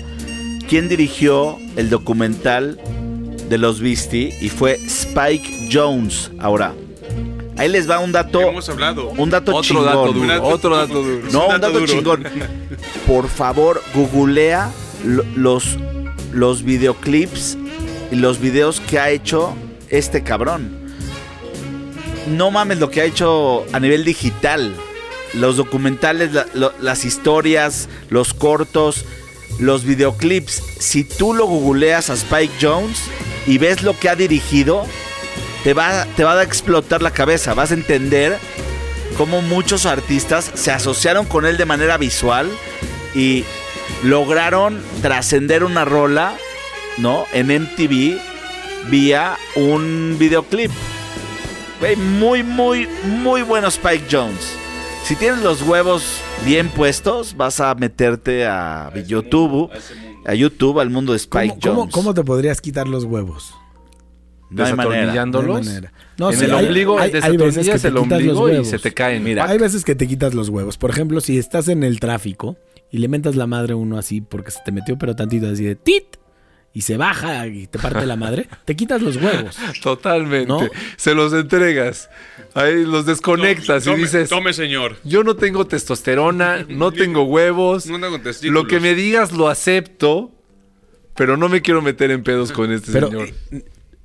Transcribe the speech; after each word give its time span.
¿Quién 0.69 0.89
dirigió 0.89 1.57
el 1.75 1.89
documental 1.89 2.79
de 3.49 3.57
los 3.57 3.79
Beastie? 3.79 4.33
Y 4.41 4.49
fue 4.49 4.75
Spike 4.85 5.69
Jones. 5.71 6.31
Ahora, 6.39 6.73
ahí 7.57 7.69
les 7.69 7.89
va 7.89 7.99
un 7.99 8.11
dato. 8.11 8.41
Hemos 8.41 8.69
hablado. 8.69 9.09
Un 9.09 9.29
dato 9.29 9.51
Otro 9.51 9.61
chingón. 9.63 9.85
dato 9.85 10.03
Un 10.03 10.13
duro. 10.13 10.27
dato- 10.27 10.43
Otro 10.47 10.77
dato 10.77 11.03
duro. 11.03 11.27
No, 11.31 11.47
un 11.47 11.55
un 11.55 11.61
dato 11.61 11.73
duro. 11.79 11.85
chingón. 11.85 12.23
Por 13.07 13.27
favor, 13.27 13.81
googlea 13.93 14.71
lo- 15.05 15.25
los, 15.35 15.77
los 16.31 16.63
videoclips 16.63 17.57
y 18.11 18.15
los 18.15 18.39
videos 18.39 18.79
que 18.79 18.99
ha 18.99 19.09
hecho 19.11 19.53
este 19.89 20.23
cabrón. 20.23 20.81
No 22.27 22.51
mames 22.51 22.79
lo 22.79 22.89
que 22.89 23.01
ha 23.01 23.05
hecho 23.05 23.65
a 23.73 23.79
nivel 23.79 24.05
digital. 24.05 24.73
Los 25.33 25.57
documentales, 25.57 26.31
la- 26.33 26.47
lo- 26.53 26.73
las 26.79 27.05
historias, 27.05 27.89
los 28.09 28.33
cortos, 28.33 29.03
los 29.59 29.83
videoclips. 29.83 30.61
Si 30.79 31.03
tú 31.03 31.33
lo 31.33 31.45
googleas 31.45 32.09
a 32.09 32.13
Spike 32.13 32.53
Jones 32.61 33.03
y 33.47 33.57
ves 33.57 33.83
lo 33.83 33.97
que 33.97 34.09
ha 34.09 34.15
dirigido, 34.15 34.85
te 35.63 35.73
va, 35.73 36.05
te 36.15 36.23
va 36.23 36.39
a 36.39 36.43
explotar 36.43 37.01
la 37.01 37.11
cabeza. 37.11 37.53
Vas 37.53 37.71
a 37.71 37.75
entender 37.75 38.37
cómo 39.17 39.41
muchos 39.41 39.85
artistas 39.85 40.51
se 40.53 40.71
asociaron 40.71 41.25
con 41.25 41.45
él 41.45 41.57
de 41.57 41.65
manera 41.65 41.97
visual 41.97 42.49
y 43.15 43.45
lograron 44.03 44.81
trascender 45.01 45.63
una 45.63 45.85
rola, 45.85 46.35
¿no? 46.97 47.25
En 47.33 47.47
MTV 47.47 48.19
vía 48.89 49.37
un 49.55 50.15
videoclip. 50.19 50.71
Muy, 51.97 52.43
muy, 52.43 52.87
muy 53.03 53.41
bueno 53.41 53.67
Spike 53.67 54.05
Jones. 54.09 54.55
Si 55.03 55.15
tienes 55.17 55.39
los 55.39 55.61
huevos 55.61 56.21
bien 56.45 56.69
puestos, 56.69 57.35
vas 57.37 57.59
a 57.59 57.73
meterte 57.75 58.45
a 58.45 58.91
YouTube, 59.07 59.69
a 60.25 60.33
YouTube, 60.33 60.79
al 60.79 60.89
mundo 60.89 61.13
de 61.13 61.17
Spike 61.17 61.49
¿Cómo, 61.49 61.61
cómo- 61.61 61.75
Jones. 61.81 61.93
cómo 61.93 62.13
te 62.13 62.23
podrías 62.23 62.61
quitar 62.61 62.87
los 62.87 63.03
huevos? 63.05 63.53
No 64.49 64.63
hay 64.65 64.73
manera. 64.73 65.25
No 65.25 65.39
hay 65.39 65.45
manera. 65.65 65.93
No, 66.17 66.29
en 66.31 66.37
sí, 66.37 66.45
el 66.45 66.53
hay- 66.53 66.65
ombligo, 66.67 66.99
hay- 66.99 67.11
hay 67.21 67.37
veces 67.37 67.65
que 67.65 67.73
desatornillas 67.73 67.81
te 67.81 67.87
el 67.87 67.93
quitas 67.95 68.21
los 68.21 68.27
ombligo 68.37 68.49
y 68.49 68.51
huevos. 68.51 68.67
se 68.67 68.79
te 68.79 68.93
caen. 68.93 69.23
Mira. 69.23 69.45
Hay 69.49 69.57
veces 69.57 69.83
que 69.83 69.95
te 69.95 70.07
quitas 70.07 70.33
los 70.35 70.49
huevos. 70.49 70.77
Por 70.77 70.91
ejemplo, 70.91 71.21
si 71.21 71.39
estás 71.39 71.67
en 71.69 71.83
el 71.83 71.99
tráfico 71.99 72.55
y 72.91 72.99
le 72.99 73.07
mentas 73.07 73.35
la 73.35 73.47
madre 73.47 73.73
a 73.73 73.77
uno 73.77 73.97
así 73.97 74.21
porque 74.21 74.51
se 74.51 74.59
te 74.63 74.71
metió 74.71 74.95
pero 74.97 75.15
tantito 75.15 75.47
así 75.49 75.63
de 75.63 75.75
tit 75.75 76.03
y 76.73 76.81
se 76.81 76.97
baja 76.97 77.45
y 77.47 77.67
te 77.67 77.77
parte 77.79 78.05
la 78.05 78.15
madre, 78.15 78.47
te 78.65 78.75
quitas 78.75 79.01
los 79.01 79.17
huevos. 79.17 79.55
Totalmente. 79.83 80.47
¿No? 80.47 80.59
Se 80.97 81.13
los 81.13 81.31
entregas. 81.33 82.09
Ahí 82.55 82.83
los 82.85 83.05
desconectas 83.05 83.85
Tome- 83.85 83.97
y 83.99 84.01
dices, 84.01 84.29
Tome, 84.29 84.53
señor. 84.53 84.97
yo 85.03 85.23
no 85.23 85.35
tengo 85.35 85.65
testosterona, 85.67 86.65
no 86.67 86.91
tengo 86.91 87.23
huevos. 87.23 87.85
No 87.85 87.99
tengo 87.99 88.19
testículos. 88.21 88.63
Lo 88.63 88.67
que 88.67 88.79
me 88.79 88.95
digas 88.95 89.31
lo 89.31 89.49
acepto, 89.49 90.31
pero 91.15 91.37
no 91.37 91.47
me 91.49 91.61
quiero 91.61 91.81
meter 91.81 92.09
en 92.11 92.23
pedos 92.23 92.51
con 92.51 92.71
este 92.71 92.91
Pero 92.91 93.07
señor. 93.09 93.29
eh, 93.51 93.63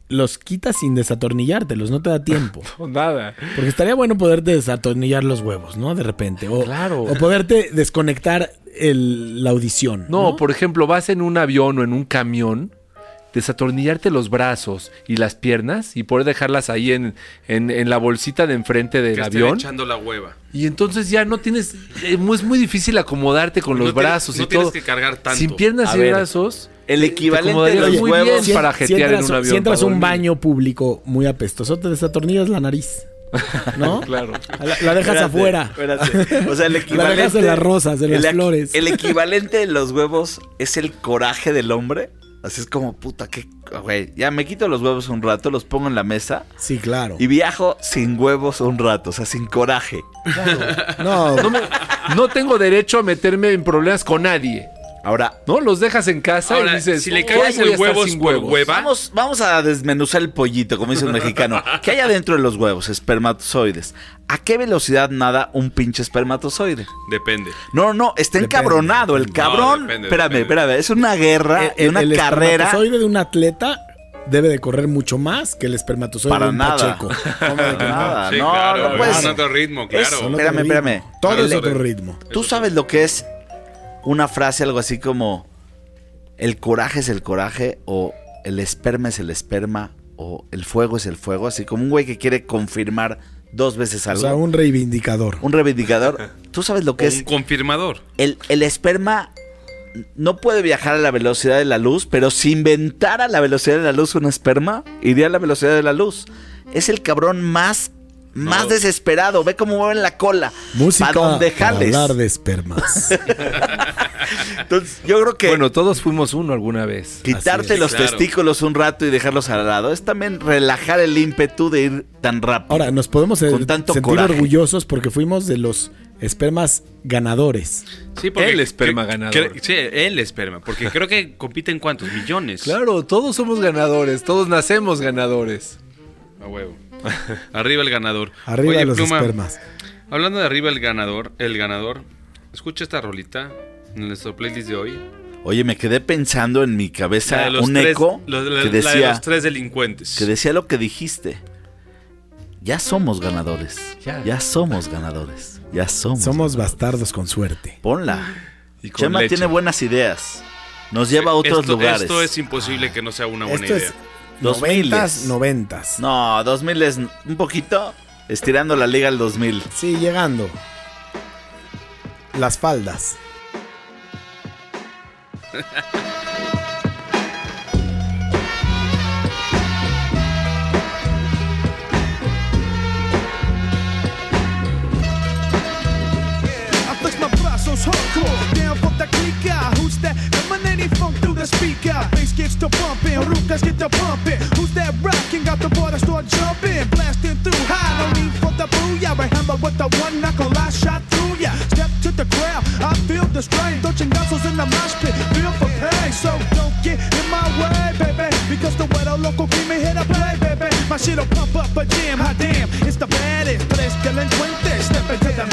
los 0.08 0.38
quitas 0.38 0.76
sin 0.78 0.94
desatornillártelos, 0.94 1.90
no 1.90 2.00
te 2.02 2.10
da 2.10 2.24
tiempo. 2.24 2.62
No, 2.78 2.88
nada. 2.88 3.34
Porque 3.54 3.68
estaría 3.68 3.94
bueno 3.94 4.16
poderte 4.16 4.54
desatornillar 4.54 5.24
los 5.24 5.40
huevos, 5.40 5.76
¿no? 5.76 5.94
De 5.94 6.02
repente. 6.02 6.48
O, 6.48 6.64
Claro. 6.64 7.02
o 7.02 7.14
poderte 7.14 7.70
desconectar 7.72 8.50
el- 8.78 9.42
la 9.44 9.50
audición. 9.50 10.06
No, 10.08 10.22
No, 10.22 10.36
por 10.36 10.50
ejemplo, 10.50 10.86
vas 10.86 11.08
en 11.08 11.20
un 11.22 11.36
avión 11.36 11.78
o 11.78 11.82
en 11.84 11.92
un 11.92 12.04
camión, 12.04 12.72
desatornillarte 13.34 14.10
los 14.10 14.30
brazos 14.30 14.90
y 15.06 15.16
las 15.16 15.34
piernas 15.34 15.96
y 15.96 16.02
poder 16.04 16.24
dejarlas 16.24 16.70
ahí 16.70 16.92
en, 16.92 17.14
en- 17.46 17.70
en 17.70 17.90
la 17.90 17.98
bolsita 17.98 18.46
de 18.46 18.54
enfrente 18.54 19.02
del 19.02 19.16
Que 19.16 19.22
avión. 19.22 19.54
echando 19.58 19.84
la 19.84 19.96
hueva. 19.96 20.34
Y 20.52 20.66
entonces 20.66 21.10
ya 21.10 21.24
no 21.24 21.38
tienes. 21.38 21.74
eh, 22.02 22.18
Es 22.32 22.42
muy 22.42 22.58
difícil 22.58 22.96
acomodarte 22.98 23.60
con 23.60 23.74
No 23.78 23.84
los 23.84 23.94
tienes- 23.94 24.08
brazos 24.10 24.36
no 24.38 24.44
y 24.44 24.46
tienes 24.46 24.64
todo. 24.66 24.72
que 24.72 24.82
cargar 24.82 25.16
tanto. 25.16 25.38
Sin 25.38 25.54
piernas 25.56 25.94
y 25.94 25.98
brazos. 25.98 26.70
El 26.86 27.00
te 27.00 27.06
equivalente 27.08 27.60
de 27.70 27.74
los 27.80 28.00
muy 28.00 28.10
huevos. 28.10 28.46
bien 28.46 28.54
para 28.56 28.72
si 28.72 28.78
jetear 28.86 29.10
entras, 29.10 29.20
en 29.26 29.30
un 29.30 29.36
avión. 29.36 29.50
si 29.50 29.56
entras 29.56 29.82
a 29.82 29.86
un 29.86 30.00
baño 30.00 30.40
público 30.40 31.02
muy 31.04 31.26
apestoso, 31.26 31.78
te 31.78 31.88
desatornillas 31.90 32.48
la 32.48 32.60
nariz. 32.60 33.02
¿No? 33.76 34.00
Claro. 34.06 34.32
La, 34.58 34.64
la 34.80 34.94
dejas 34.94 35.16
Espérate, 35.16 35.24
afuera. 35.24 35.62
espérate. 35.70 36.48
O 36.50 36.54
sea, 36.56 36.64
el 36.66 36.76
equivalente. 36.76 37.16
dejas 37.16 37.32
de 37.34 37.42
las 37.42 37.58
rosas, 37.58 38.00
de 38.00 38.08
las 38.08 38.24
el, 38.24 38.30
flores. 38.32 38.74
El 38.74 38.88
equivalente 38.88 39.58
de 39.58 39.66
los 39.66 39.90
huevos 39.92 40.40
es 40.58 40.78
el 40.78 40.92
coraje 40.92 41.52
del 41.52 41.70
hombre. 41.72 42.08
Así 42.42 42.60
es 42.60 42.66
como, 42.68 42.94
puta, 42.94 43.26
que. 43.28 43.48
Güey, 43.82 44.12
ya 44.16 44.30
me 44.30 44.44
quito 44.46 44.68
los 44.68 44.80
huevos 44.80 45.08
un 45.08 45.20
rato, 45.22 45.50
los 45.50 45.64
pongo 45.64 45.88
en 45.88 45.94
la 45.94 46.04
mesa 46.04 46.44
Sí, 46.56 46.78
claro. 46.78 47.16
y 47.18 47.26
viajo 47.26 47.76
sin 47.82 48.18
huevos 48.18 48.60
un 48.60 48.78
rato, 48.78 49.10
o 49.10 49.12
sea, 49.12 49.26
sin 49.26 49.46
coraje. 49.46 50.00
No, 51.02 51.36
No, 51.36 51.50
me- 51.50 51.60
no 52.16 52.28
tengo 52.28 52.56
derecho 52.58 53.00
a 53.00 53.02
meterme 53.02 53.52
en 53.52 53.64
problemas 53.64 54.04
con 54.04 54.22
nadie. 54.22 54.68
Ahora, 55.04 55.34
¿No? 55.46 55.60
Los 55.60 55.80
dejas 55.80 56.08
en 56.08 56.20
casa 56.20 56.56
Ahora, 56.56 56.72
y 56.72 56.76
dices, 56.76 57.02
si 57.04 57.10
le 57.10 57.24
"Oh, 57.24 57.42
a 57.42 57.48
el 57.48 57.76
huevo 57.78 58.04
sin 58.04 58.18
por 58.18 58.34
huevos". 58.34 58.52
hueva, 58.52 58.74
vamos, 58.74 59.10
vamos 59.14 59.40
a 59.40 59.62
desmenuzar 59.62 60.20
el 60.22 60.30
pollito, 60.30 60.76
como 60.76 60.92
dice 60.92 61.04
un 61.06 61.12
mexicano. 61.12 61.62
¿Qué 61.82 61.92
hay 61.92 62.00
adentro 62.00 62.36
de 62.36 62.42
los 62.42 62.56
huevos? 62.56 62.88
Espermatozoides. 62.88 63.94
¿A 64.28 64.38
qué 64.38 64.58
velocidad 64.58 65.10
nada 65.10 65.50
un 65.54 65.70
pinche 65.70 66.02
espermatozoide? 66.02 66.86
Depende. 67.10 67.50
No, 67.72 67.94
no, 67.94 68.12
está 68.16 68.38
Depende. 68.38 68.56
encabronado. 68.56 69.16
El 69.16 69.32
cabrón. 69.32 69.86
depende, 69.86 70.08
espérame, 70.08 70.28
depende. 70.32 70.40
espérame. 70.54 70.78
Es 70.80 70.90
una 70.90 71.14
guerra, 71.14 71.72
El, 71.76 71.90
una 71.90 72.00
el 72.00 72.16
carrera. 72.16 72.64
espermatozoide 72.64 72.98
de 72.98 73.04
un 73.04 73.16
atleta 73.16 73.80
debe 74.26 74.48
de 74.48 74.58
correr 74.58 74.88
mucho 74.88 75.16
más 75.16 75.54
que 75.54 75.66
el 75.66 75.74
espermatozoide 75.74 76.30
Para 76.34 76.46
de 76.46 76.50
un 76.50 76.58
nada. 76.58 76.76
pacheco. 76.98 77.08
¿Cómo 77.38 77.62
de 77.62 77.76
que 77.78 77.84
no? 77.84 77.88
Nada, 77.88 78.30
Sí, 78.30 78.36
no, 78.38 78.50
claro, 78.50 78.88
no 78.90 78.96
puedes. 78.98 79.18
es 79.20 79.24
otro 79.24 79.48
ritmo, 79.48 79.88
claro. 79.88 80.04
Espérame, 80.28 80.58
ritmo. 80.58 80.74
espérame. 80.74 81.02
Todo 81.22 81.44
es 81.46 81.52
El- 81.52 81.58
otro 81.58 81.74
ritmo. 81.74 82.18
Tú 82.30 82.42
sabes 82.44 82.72
lo 82.74 82.86
que 82.86 83.04
es 83.04 83.24
una 84.04 84.28
frase, 84.28 84.62
algo 84.64 84.78
así 84.78 84.98
como 84.98 85.46
el 86.36 86.58
coraje 86.58 87.00
es 87.00 87.08
el 87.08 87.22
coraje 87.22 87.78
o 87.84 88.14
el 88.44 88.58
esperma 88.60 89.08
es 89.08 89.18
el 89.18 89.30
esperma 89.30 89.92
o 90.16 90.46
el 90.50 90.64
fuego 90.64 90.96
es 90.96 91.06
el 91.06 91.16
fuego, 91.16 91.46
así 91.46 91.64
como 91.64 91.82
un 91.84 91.90
güey 91.90 92.06
que 92.06 92.18
quiere 92.18 92.44
confirmar 92.46 93.18
dos 93.52 93.76
veces 93.76 94.06
O 94.06 94.10
algo. 94.10 94.22
sea, 94.22 94.34
un 94.34 94.52
reivindicador. 94.52 95.38
un 95.42 95.52
reivindicador. 95.52 96.30
Tú 96.50 96.62
sabes 96.62 96.84
lo 96.84 96.96
que 96.96 97.04
O 97.04 97.08
es 97.08 97.18
un 97.18 97.24
confirmador. 97.24 98.02
el, 98.16 98.38
el 98.48 98.62
esperma 98.62 99.32
no 100.14 100.36
puede 100.36 100.62
viajar 100.62 100.94
a 100.94 100.98
la 100.98 101.10
velocidad 101.10 101.58
de 101.58 101.64
la 101.64 101.78
luz, 101.78 102.06
pero 102.06 102.30
si 102.30 102.52
inventara 102.52 103.26
la 103.26 103.40
velocidad 103.40 103.78
de 103.78 103.82
la 103.84 103.92
luz 103.92 104.14
un 104.14 104.26
esperma, 104.26 104.84
iría 105.02 105.26
a 105.26 105.30
la 105.30 105.38
velocidad 105.38 105.74
de 105.74 105.82
la 105.82 105.92
luz. 105.92 106.26
Es 106.72 106.88
el 106.88 107.02
cabrón 107.02 107.40
más, 107.42 107.90
más 108.38 108.64
No. 108.64 108.68
desesperado. 108.70 109.44
Ve 109.44 109.56
cómo 109.56 109.76
mueven 109.78 110.02
la 110.02 110.16
cola. 110.16 110.52
Música 110.74 111.12
donde 111.12 111.50
para 111.50 111.72
jales. 111.72 111.94
hablar 111.94 112.16
de 112.16 112.26
espermas. 112.26 113.10
Entonces, 114.60 115.00
yo 115.06 115.20
creo 115.20 115.36
que 115.38 115.48
Bueno, 115.48 115.72
todos 115.72 116.02
fuimos 116.02 116.34
uno 116.34 116.52
alguna 116.52 116.84
vez. 116.86 117.20
quitarte 117.22 117.78
los 117.78 117.94
Claro. 117.94 118.06
testículos 118.10 118.62
un 118.62 118.74
rato 118.74 119.06
y 119.06 119.10
dejarlos 119.10 119.48
al 119.48 119.66
lado 119.66 119.92
es 119.92 120.02
también 120.02 120.40
relajar 120.40 121.00
el 121.00 121.16
ímpetu 121.16 121.70
de 121.70 121.80
ir 121.82 122.06
tan 122.20 122.42
rápido. 122.42 122.72
Ahora, 122.72 122.90
nos 122.90 123.08
podemos 123.08 123.40
eh, 123.42 123.50
Con 123.50 123.66
tanto 123.66 123.94
sentir 123.94 124.10
coraje. 124.10 124.32
orgullosos 124.34 124.84
porque 124.84 125.10
fuimos 125.10 125.46
de 125.46 125.56
los 125.58 125.90
espermas 126.20 126.82
ganadores. 127.04 127.84
Sí, 128.20 128.30
porque 128.30 128.50
El 128.50 128.60
esperma 128.60 129.04
ganador. 129.06 129.52
sí, 129.62 129.72
el 129.74 130.18
esperma. 130.18 130.60
Porque 130.60 130.90
creo 130.90 131.06
que 131.08 131.36
compiten 131.36 131.78
cuántos 131.78 132.12
millones. 132.12 132.62
Claro, 132.64 133.04
todos 133.06 133.36
somos 133.36 133.60
ganadores, 133.60 134.24
todos 134.24 134.48
nacemos 134.48 135.00
ganadores. 135.00 135.78
A 136.42 136.46
huevo. 136.48 136.76
Arriba 137.52 137.82
el 137.82 137.90
ganador. 137.90 138.32
Arriba 138.46 138.74
Oye, 138.76 138.84
los 138.84 138.96
Pluma, 138.96 139.18
espermas. 139.18 139.60
Hablando 140.10 140.38
de 140.38 140.46
arriba 140.46 140.70
el 140.70 140.80
ganador, 140.80 141.32
el 141.38 141.58
ganador. 141.58 142.02
Escucha 142.52 142.82
esta 142.84 143.00
rolita 143.00 143.50
en 143.94 144.08
nuestro 144.08 144.34
playlist 144.34 144.68
de 144.68 144.76
hoy. 144.76 144.98
Oye, 145.44 145.64
me 145.64 145.76
quedé 145.76 146.00
pensando 146.00 146.62
en 146.62 146.76
mi 146.76 146.88
La 146.88 146.92
cabeza 146.96 147.38
de 147.42 147.50
los 147.50 147.66
un 147.66 147.74
tres- 147.74 147.88
eco 147.92 148.20
lo- 148.26 148.42
la- 148.42 148.62
que 148.62 148.66
la 148.66 148.70
de 148.72 148.82
decía 148.82 149.10
los 149.10 149.20
tres 149.20 149.42
delincuentes. 149.42 150.16
que 150.18 150.24
decía 150.24 150.52
lo 150.52 150.66
que 150.66 150.78
dijiste. 150.78 151.38
Ya 152.60 152.78
somos 152.78 153.20
ganadores. 153.20 153.96
Ya. 154.04 154.22
Ya, 154.24 154.40
somos 154.40 154.88
ganadores. 154.88 155.60
Ya 155.72 155.86
somos. 155.88 156.24
Somos 156.24 156.56
bastardos 156.56 157.12
con 157.12 157.28
suerte. 157.28 157.78
Ponla. 157.82 158.34
Y 158.82 158.90
con 158.90 159.00
Chema 159.02 159.20
leche. 159.20 159.36
tiene 159.36 159.46
buenas 159.50 159.80
ideas. 159.82 160.42
Nos 160.90 161.10
lleva 161.10 161.32
a 161.32 161.34
otros 161.34 161.60
esto, 161.60 161.72
lugares. 161.72 162.02
Esto 162.02 162.22
es 162.22 162.36
imposible 162.38 162.90
que 162.92 163.02
no 163.02 163.12
sea 163.12 163.26
una 163.26 163.44
buena 163.44 163.64
Esto 163.64 163.76
idea. 163.76 163.88
es 163.88 163.94
noventas, 164.40 165.16
miles. 165.16 165.24
noventas. 165.26 166.00
No, 166.00 166.42
2000 166.44 166.82
es 166.82 166.96
un 166.96 167.36
poquito 167.36 167.94
estirando 168.28 168.76
la 168.76 168.86
liga 168.86 169.08
al 169.08 169.18
2000. 169.18 169.62
Sí, 169.74 169.96
llegando. 169.96 170.48
Las 172.38 172.58
faldas. 172.58 173.16
flex 187.76 187.84
hardcore, 187.84 188.54
down 188.54 188.76
for 188.76 188.90
the 188.98 189.06
clica. 189.06 189.76
Who's 189.78 189.98
that 189.98 190.16
emanating 190.44 190.88
funk 190.96 191.16
through 191.16 191.34
the 191.34 191.46
speaker? 191.46 192.08
Bass 192.12 192.32
gets 192.32 192.54
to 192.56 192.68
bumping, 192.68 193.20
Rukas 193.20 193.62
get 193.62 193.78
to 193.78 193.88
pumping. 193.88 194.38
Who's 194.56 194.72
that 194.74 194.94
rocking? 195.02 195.44
Got 195.44 195.58
the 195.60 195.68
that 195.68 196.00
start 196.00 196.26
jumping, 196.26 196.88
blasting 196.90 197.36
through 197.44 197.64
high. 197.66 197.98
No 198.00 198.06
need 198.20 198.32
for 198.40 198.52
the 198.56 198.66
booyah. 198.66 199.18
I 199.18 199.26
hammer 199.34 199.56
with 199.62 199.76
the 199.76 199.88
one 200.00 200.20
knuckle, 200.20 200.50
I 200.56 200.70
shot 200.70 201.02
through 201.10 201.36
ya. 201.36 201.52
Step 201.74 201.90
to 202.02 202.10
the 202.12 202.24
crowd, 202.36 202.64
I 202.80 202.94
feel 203.06 203.24
the 203.26 203.42
strain. 203.42 203.80
Dos 203.82 203.94
chingazos 203.94 204.44
in 204.48 204.56
the 204.56 204.66
mosh 204.66 204.94
pit, 205.02 205.14
feel 205.34 205.52
for 205.60 205.70
pain. 205.80 206.12
So 206.12 206.30
don't 206.56 206.74
get 206.82 206.98
in 206.98 207.26
my 207.30 207.44
way, 207.60 207.92
baby, 207.98 208.30
because 208.48 208.76
the 208.76 208.86
weather 208.94 209.16
local 209.18 209.46
cream 209.48 209.70
here 209.70 209.94
to 209.94 210.04
play, 210.04 210.34
baby. 210.40 210.70
My 210.88 210.96
shit'll 210.96 211.26
pump 211.36 211.54
up 211.56 211.76
a 211.76 211.84
jam, 211.84 212.18
hot 212.18 212.38
damn, 212.38 212.68
it's 212.86 212.96
the 212.96 213.06
baddest. 213.06 213.68
Tres 213.70 213.92
delincuentes, 214.02 214.88
step 214.88 215.08
into 215.10 215.32
the 215.36 215.46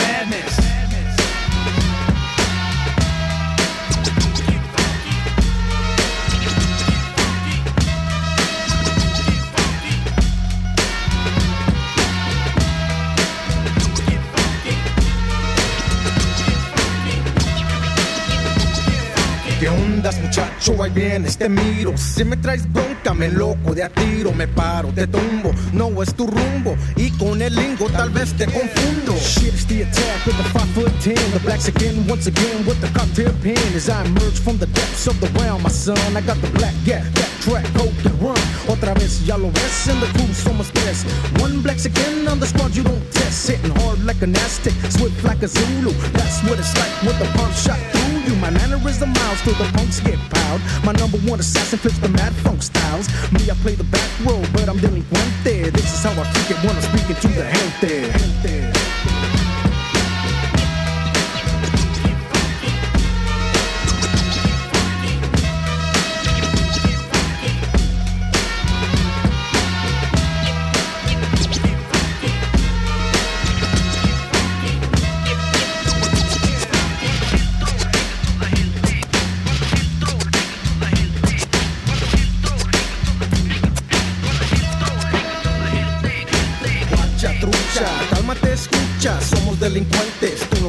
¿Qué 19.59 19.69
ondas, 19.69 20.19
muchacho? 20.19 20.83
Ahí 20.83 20.91
vienes, 20.91 21.37
te 21.37 21.47
miro. 21.47 21.93
Si 21.97 22.25
me 22.25 22.35
traes 22.35 22.71
bronca, 22.71 23.13
me 23.13 23.29
loco 23.29 23.73
de 23.73 23.83
a 23.83 23.89
tiro, 23.89 24.33
me 24.33 24.47
paro, 24.47 24.89
te 24.89 25.07
tumbo. 25.07 25.51
No 25.71 26.03
es 26.03 26.13
tu 26.13 26.27
rumbo. 26.27 26.75
Y 26.97 27.09
con 27.11 27.41
el 27.41 27.55
lingo 27.55 27.89
tal 27.89 28.09
vez 28.09 28.33
te 28.33 28.45
confundo. 28.45 29.13
Shit, 29.17 29.53
it's 29.53 29.65
the 29.65 29.83
attack 29.83 30.25
with 30.25 30.37
the 30.37 30.43
five 30.49 30.69
foot 30.75 30.91
ten. 31.01 31.15
The 31.31 31.39
blacks 31.39 31.69
again, 31.69 32.05
once 32.07 32.27
again 32.27 32.65
with 32.65 32.81
the 32.81 32.89
cocktail 32.97 33.33
pen. 33.41 33.57
As 33.73 33.89
I 33.89 34.03
emerge 34.03 34.39
from 34.39 34.57
the 34.57 34.67
depths 34.67 35.07
of 35.07 35.19
the 35.21 35.27
realm, 35.39 35.63
my 35.63 35.69
son, 35.69 35.97
I 36.15 36.21
got 36.21 36.37
the 36.41 36.49
black 36.57 36.73
that 36.85 37.05
track, 37.45 37.65
coke 37.75 38.05
and 38.05 38.21
run. 38.21 38.37
Otra 38.67 38.93
vez, 38.93 39.25
ya 39.25 39.37
lo 39.37 39.49
ves, 39.51 39.87
in 39.87 39.99
the 40.01 40.07
crew 40.17 40.33
somos 40.33 40.69
tres. 40.73 41.05
One 41.39 41.61
blacks 41.61 41.85
again 41.85 42.27
on 42.27 42.39
the 42.39 42.47
squad, 42.47 42.75
you 42.75 42.83
don't 42.83 43.03
test. 43.11 43.47
Hitting 43.47 43.73
hard 43.81 44.03
like 44.03 44.21
an 44.21 44.35
Aztec, 44.35 44.73
swift 44.91 45.23
like 45.23 45.41
a 45.43 45.47
Zulu. 45.47 45.93
That's 46.13 46.41
what 46.43 46.59
it's 46.59 46.75
like 46.75 46.93
with 47.03 47.17
the 47.19 47.27
pump 47.37 47.53
shot 47.53 47.79
through 47.91 48.04
you. 48.27 48.35
My 48.37 48.49
mannerism 48.49 49.13
miles 49.13 49.41
till 49.41 49.53
the 49.53 49.69
punks 49.73 49.99
get 49.99 50.19
piled. 50.29 50.61
My 50.83 50.93
number 50.93 51.17
one 51.29 51.39
assassin 51.39 51.79
flips 51.79 51.99
the 51.99 52.09
mad 52.09 52.33
funk 52.43 52.61
styles. 52.61 53.07
Me, 53.31 53.49
I 53.49 53.55
play 53.63 53.75
the 53.75 53.83
back 53.85 54.09
row, 54.25 54.41
but 54.53 54.67
I'm 54.69 54.77
delinquente. 54.77 55.71
This 55.71 55.93
is 55.93 56.03
how 56.03 56.11
I 56.11 56.25
freak 56.33 56.57
it 56.57 56.63
when 56.65 56.75
I'm 56.75 56.81
speaking 56.81 57.15
to 57.15 57.27
the 57.27 57.45
gente. 57.51 58.11
gente. 58.43 58.74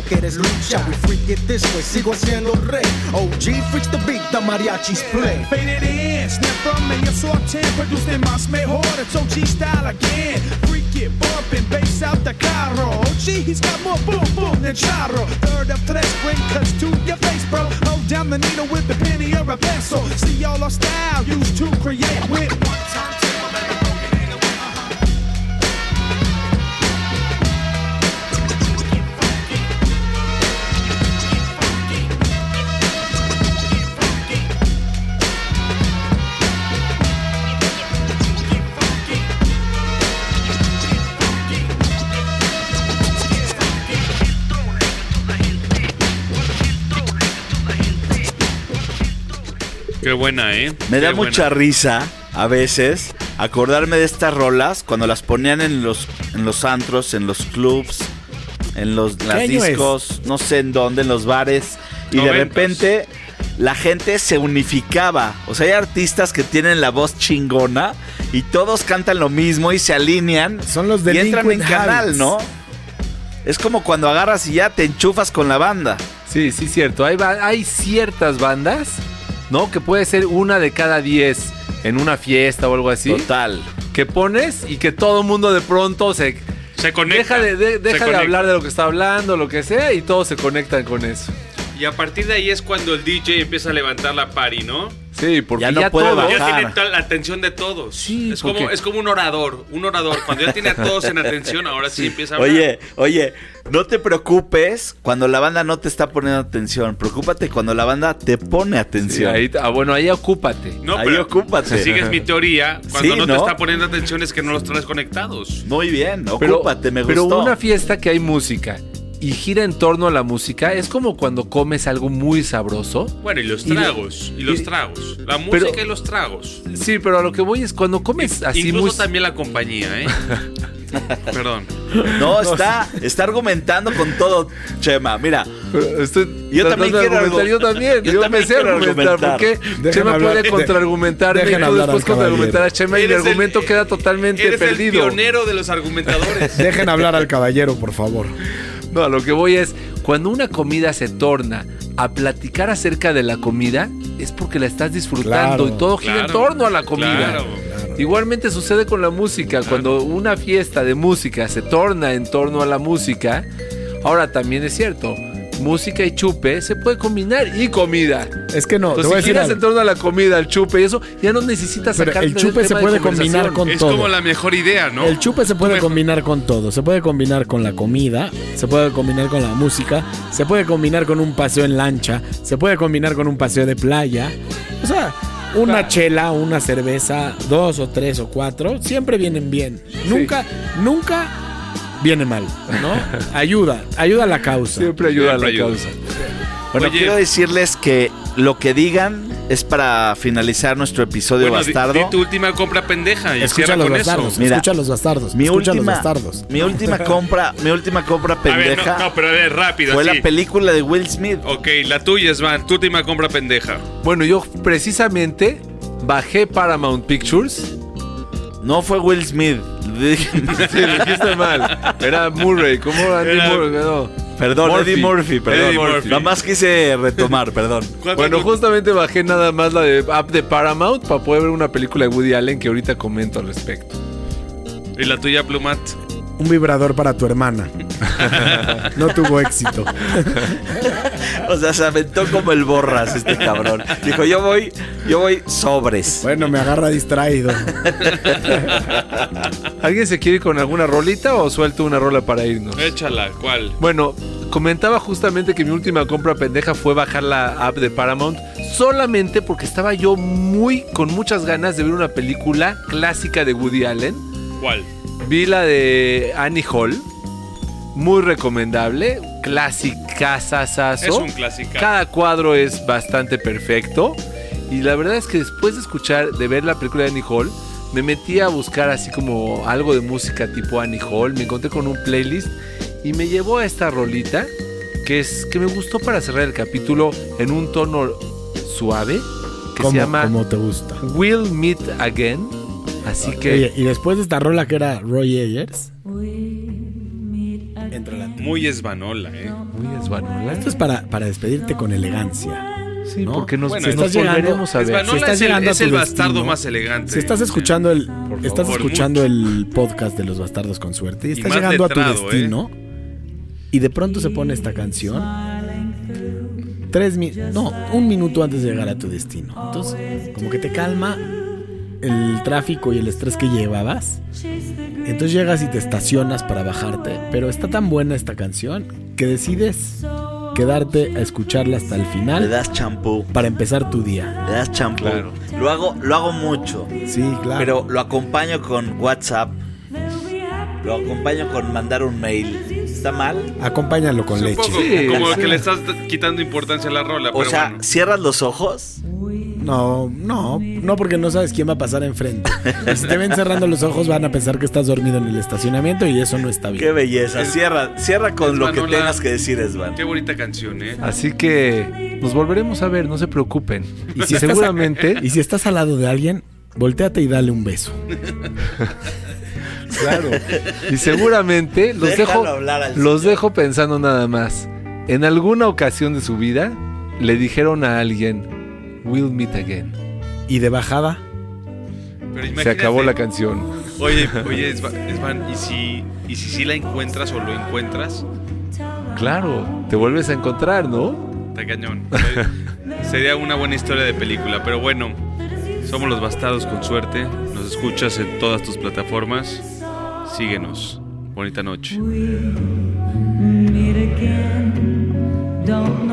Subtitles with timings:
[0.06, 0.82] Quieres lucha.
[0.86, 2.86] We freak it this way, sigo siendo rey.
[3.12, 5.44] OG freaks the beat, the mariachis play.
[5.50, 10.40] Faded in, snap from me, it's all 10, producing más mejor, it's OG style again.
[10.66, 12.88] Freak it, bumping, bass out the carro.
[13.00, 15.26] OG, he's got more boom boom than charro.
[15.46, 17.68] Third of tres, bring cuts to your face, bro.
[17.86, 20.02] Hold down the needle with the penny or a pencil.
[20.16, 23.15] See all our style used to create with one time.
[50.06, 50.72] Qué buena, ¿eh?
[50.88, 51.30] Me da buena.
[51.30, 52.00] mucha risa
[52.32, 57.26] a veces acordarme de estas rolas cuando las ponían en los, en los antros, en
[57.26, 58.04] los clubs,
[58.76, 59.70] en los las año es?
[59.70, 61.76] discos, no sé en dónde, en los bares.
[62.12, 63.08] Y de repente
[63.58, 65.34] la gente se unificaba.
[65.48, 67.92] O sea, hay artistas que tienen la voz chingona
[68.32, 70.62] y todos cantan lo mismo y se alinean.
[70.62, 72.16] Son los y entran en canal.
[72.16, 72.38] ¿no?
[73.44, 75.96] Es como cuando agarras y ya te enchufas con la banda.
[76.30, 77.04] Sí, sí, cierto.
[77.04, 78.90] Hay, hay ciertas bandas,
[79.50, 79.70] ¿no?
[79.70, 81.52] Que puede ser una de cada diez
[81.84, 83.10] en una fiesta o algo así.
[83.10, 83.62] Total.
[83.92, 86.36] Que pones y que todo el mundo de pronto se,
[86.76, 87.38] Se conecta.
[87.38, 89.92] deja, de, de- se deja de hablar de lo que está hablando, lo que sea,
[89.92, 91.32] y todos se conectan con eso.
[91.78, 94.88] Y a partir de ahí es cuando el DJ empieza a levantar la party, ¿no?
[95.18, 96.38] Sí, porque Ya ya, no puede todo- bajar.
[96.38, 97.96] Ya tiene toda la atención de todos.
[97.96, 100.18] Sí, es, como, porque- es como un orador, un orador.
[100.26, 102.50] Cuando ya tiene a todos en atención, ahora sí, empieza a hablar.
[102.52, 103.34] Oye, oye,
[103.70, 106.96] no te preocupes cuando la banda no te está poniendo atención.
[106.96, 109.34] Preocúpate cuando la banda te pone Sí, atención.
[109.34, 110.78] ahí- ah, bueno, ahí ocúpate.
[110.82, 111.78] No, ahí pero ocúpate.
[111.78, 113.38] Si sigues mi teoría, cuando Sí, no, te ¿no?
[113.38, 115.64] está poniendo atención es que no los traes conectados.
[115.66, 117.40] Muy bien, Pero, ocúpate, me pero gustó.
[117.42, 118.78] una fiesta que hay música
[119.20, 123.06] y gira en torno a la música es como cuando comes algo muy sabroso.
[123.22, 125.18] Bueno, y los Y lo- tragos, y, los y- tragos.
[125.26, 126.62] La Pero- música y los tragos.
[126.74, 128.96] Sí, pero a lo que voy es cuando comes así Incluso muy...
[128.96, 130.06] también la compañía, ¿eh?
[131.24, 131.64] Perdón.
[132.20, 134.48] No, está, está argumentando con todo,
[134.80, 135.18] Chema.
[135.18, 138.54] Mira, Pero Estoy Yo también quiero argumentar, argu- yo también, yo yo, también me sé
[138.54, 139.30] quiero argumentar, argumentar.
[139.32, 143.14] porque Dejen Chema hablar- puede de- contraargumentarme y tú después contraargumentar a Chema y el-
[143.14, 145.04] argumento queda totalmente Eres perdido.
[145.06, 146.56] el pionero de los argumentadores.
[146.56, 148.26] Dejen hablar al caballero, por favor.
[148.96, 151.66] No, a lo que voy es, cuando una comida se torna
[151.98, 156.22] a platicar acerca de la comida, es porque la estás disfrutando Claro, y todo gira
[156.22, 157.14] en torno a la comida.
[157.14, 157.44] claro.
[157.98, 162.66] Igualmente sucede con la música, cuando una fiesta de música se torna en torno a
[162.66, 163.44] la música,
[164.02, 165.14] ahora también es cierto,
[165.60, 168.28] música y chupe se puede combinar y comida.
[168.54, 169.54] Es que no, te Entonces, voy si decir giras algo.
[169.54, 172.64] en torno a la comida, al chupe y eso, ya no necesitas sacar el chupe
[172.64, 173.92] se puede combinar con Es todo.
[173.92, 175.04] como la mejor idea, ¿no?
[175.04, 176.70] El chupe se puede combinar con todo.
[176.72, 181.06] Se puede combinar con la comida, se puede combinar con la música, se puede combinar
[181.06, 184.30] con un paseo en lancha, se puede combinar con un paseo de playa.
[184.82, 185.14] O sea,
[185.54, 189.82] una chela, una cerveza, dos o tres o cuatro, siempre vienen bien.
[190.08, 190.44] Nunca,
[190.82, 191.55] nunca
[192.02, 192.44] viene mal,
[192.82, 192.92] ¿no?
[193.36, 194.80] Ayuda, ayuda a la causa.
[194.80, 195.66] Siempre ayuda Siempre a la ayuda.
[195.66, 195.88] causa.
[196.72, 196.98] bueno, Oye.
[196.98, 201.92] quiero decirles que lo que digan es para finalizar nuestro episodio Bueno, di- bastardo.
[202.04, 204.40] di tu última compra pendeja y Escucha cierra los con bastardos, eso.
[204.42, 206.44] Mira, escucha los bastardos, mi escucha última, los bastardos.
[206.50, 209.94] mi última compra, mi última compra A ver, pendeja no, no, pero a ver, rápido.
[209.94, 211.38] fue la película de Will Smith.
[211.44, 213.78] Ok, la tuya es Van, tu última compra pendeja.
[214.02, 215.60] Bueno, yo precisamente
[216.04, 217.76] bajé Paramount Pictures.
[218.66, 219.58] No fue Will Smith.
[219.96, 221.94] Sí, lo dijiste mal.
[222.00, 223.70] Era Murray, ¿cómo Andy Era- Murray?
[223.70, 224.10] No.
[224.38, 224.90] Perdón, Murphy.
[224.92, 225.64] Eddie Murphy, perdón.
[225.68, 226.08] Eddie Murphy.
[226.10, 227.82] Nada más quise retomar, perdón.
[228.02, 231.68] ¿Cuál- Bueno, justamente bajé nada más la de app de Paramount para poder ver una
[231.68, 233.96] película de Woody Allen que ahorita comento al respecto.
[234.98, 235.78] ¿Y la tuya, Plumat?
[236.38, 237.68] Un vibrador para tu hermana.
[238.96, 239.84] No tuvo éxito.
[241.50, 243.82] O sea, se aventó como el borras este cabrón.
[244.04, 244.72] Dijo, yo voy,
[245.06, 246.20] yo voy sobres.
[246.22, 247.50] Bueno, me agarra distraído.
[249.82, 252.78] ¿Alguien se quiere ir con alguna rolita o suelto una rola para irnos?
[252.78, 253.70] Échala, ¿cuál?
[253.80, 254.14] Bueno,
[254.50, 258.38] comentaba justamente que mi última compra pendeja fue bajar la app de Paramount
[258.74, 263.84] solamente porque estaba yo muy con muchas ganas de ver una película clásica de Woody
[263.84, 264.14] Allen.
[264.60, 264.82] ¿Cuál?
[265.28, 266.96] Vi la de Annie Hall,
[267.94, 271.70] muy recomendable, clásica, Es un clásico.
[271.78, 274.14] Cada cuadro es bastante perfecto.
[274.70, 277.50] Y la verdad es que después de escuchar, de ver la película de Annie Hall,
[277.92, 281.34] me metí a buscar así como algo de música tipo Annie Hall.
[281.34, 282.48] Me encontré con un playlist
[283.04, 284.46] y me llevó a esta rolita
[285.06, 288.10] que es que me gustó para cerrar el capítulo en un tono
[288.76, 289.20] suave
[289.76, 290.96] que ¿Cómo, se llama cómo te gusta?
[291.14, 292.55] We'll Meet Again.
[293.06, 295.92] Así que Oye, y después de esta rola que era Roy Ayers,
[297.92, 299.50] entra la Muy esbanola, ¿eh?
[299.78, 300.52] muy esbanola.
[300.52, 302.72] Esto es para, para despedirte con elegancia.
[303.04, 303.34] Sí, ¿no?
[303.34, 304.86] porque nos, Bueno, nos estás llegando- volveremos a ver.
[305.06, 307.12] Si estás es el, llegando a es tu el bastardo destino, más elegante.
[307.12, 308.80] Si estás escuchando el, Por estás favor.
[308.80, 312.20] escuchando el podcast de los bastardos con suerte y estás más llegando a tu letrado,
[312.32, 312.34] ¿eh?
[312.34, 312.70] destino
[313.70, 315.22] y de pronto se pone esta canción
[316.90, 320.70] tres mi- no un minuto antes de llegar a tu destino entonces como que te
[320.72, 321.16] calma
[322.02, 327.48] el tráfico y el estrés que llevabas entonces llegas y te estacionas para bajarte pero
[327.48, 328.86] está tan buena esta canción
[329.16, 330.04] que decides
[330.54, 333.24] quedarte a escucharla hasta el Le final das champú.
[333.32, 335.04] para empezar tu día Le das champú.
[335.04, 335.32] Claro.
[335.58, 336.86] Lo hago, lo hago mucho.
[337.06, 339.50] sí claro Pero lo acompaño con WhatsApp.
[340.84, 342.56] Lo acompaño con mandar un mail.
[342.70, 343.36] ¿Está mal?
[343.60, 345.40] acompáñalo con leche Sí, como sí.
[345.40, 345.78] que le estás
[346.08, 347.30] quitando importancia a la rola.
[347.30, 347.82] O pero sea, bueno.
[347.82, 348.98] cierras los ojos
[349.66, 352.50] No, no, no, porque no sabes quién va a pasar enfrente.
[352.94, 356.06] Si te ven cerrando los ojos, van a pensar que estás dormido en el estacionamiento
[356.06, 356.82] y eso no está bien.
[356.82, 357.44] Qué belleza.
[357.44, 359.94] Cierra, cierra con lo que tengas que decir, Esvan.
[359.94, 360.96] Qué bonita canción, ¿eh?
[361.02, 363.84] Así que nos volveremos a ver, no se preocupen.
[364.14, 366.44] Y si estás- seguramente, Y si estás al lado de alguien,
[366.76, 367.92] volteate y dale un beso.
[370.00, 370.30] claro,
[370.90, 373.30] y seguramente los Déjalo dejo, hablar al los señor.
[373.32, 374.68] dejo pensando nada más.
[375.08, 376.72] En alguna ocasión de su vida
[377.20, 378.46] le dijeron a alguien,
[379.06, 379.92] "We'll meet again."
[380.48, 381.18] Y de bajada,
[382.34, 383.62] Pero Se acabó la canción.
[383.98, 388.26] Oye, oye, Esvan, ¿y si, ¿y si sí la encuentras o lo encuentras?
[389.16, 391.16] Claro, te vuelves a encontrar, ¿no?
[391.48, 392.02] Está cañón.
[393.02, 395.12] Sería- una buena historia de película, pero bueno,
[395.88, 397.24] somos los bastados con suerte.
[397.54, 399.62] Nos escuchas en todas tus plataformas.
[400.36, 401.00] Síguenos.
[401.34, 401.98] Bonita noche.
[401.98, 405.62] Meet again.
[405.64, 406.05] Don't know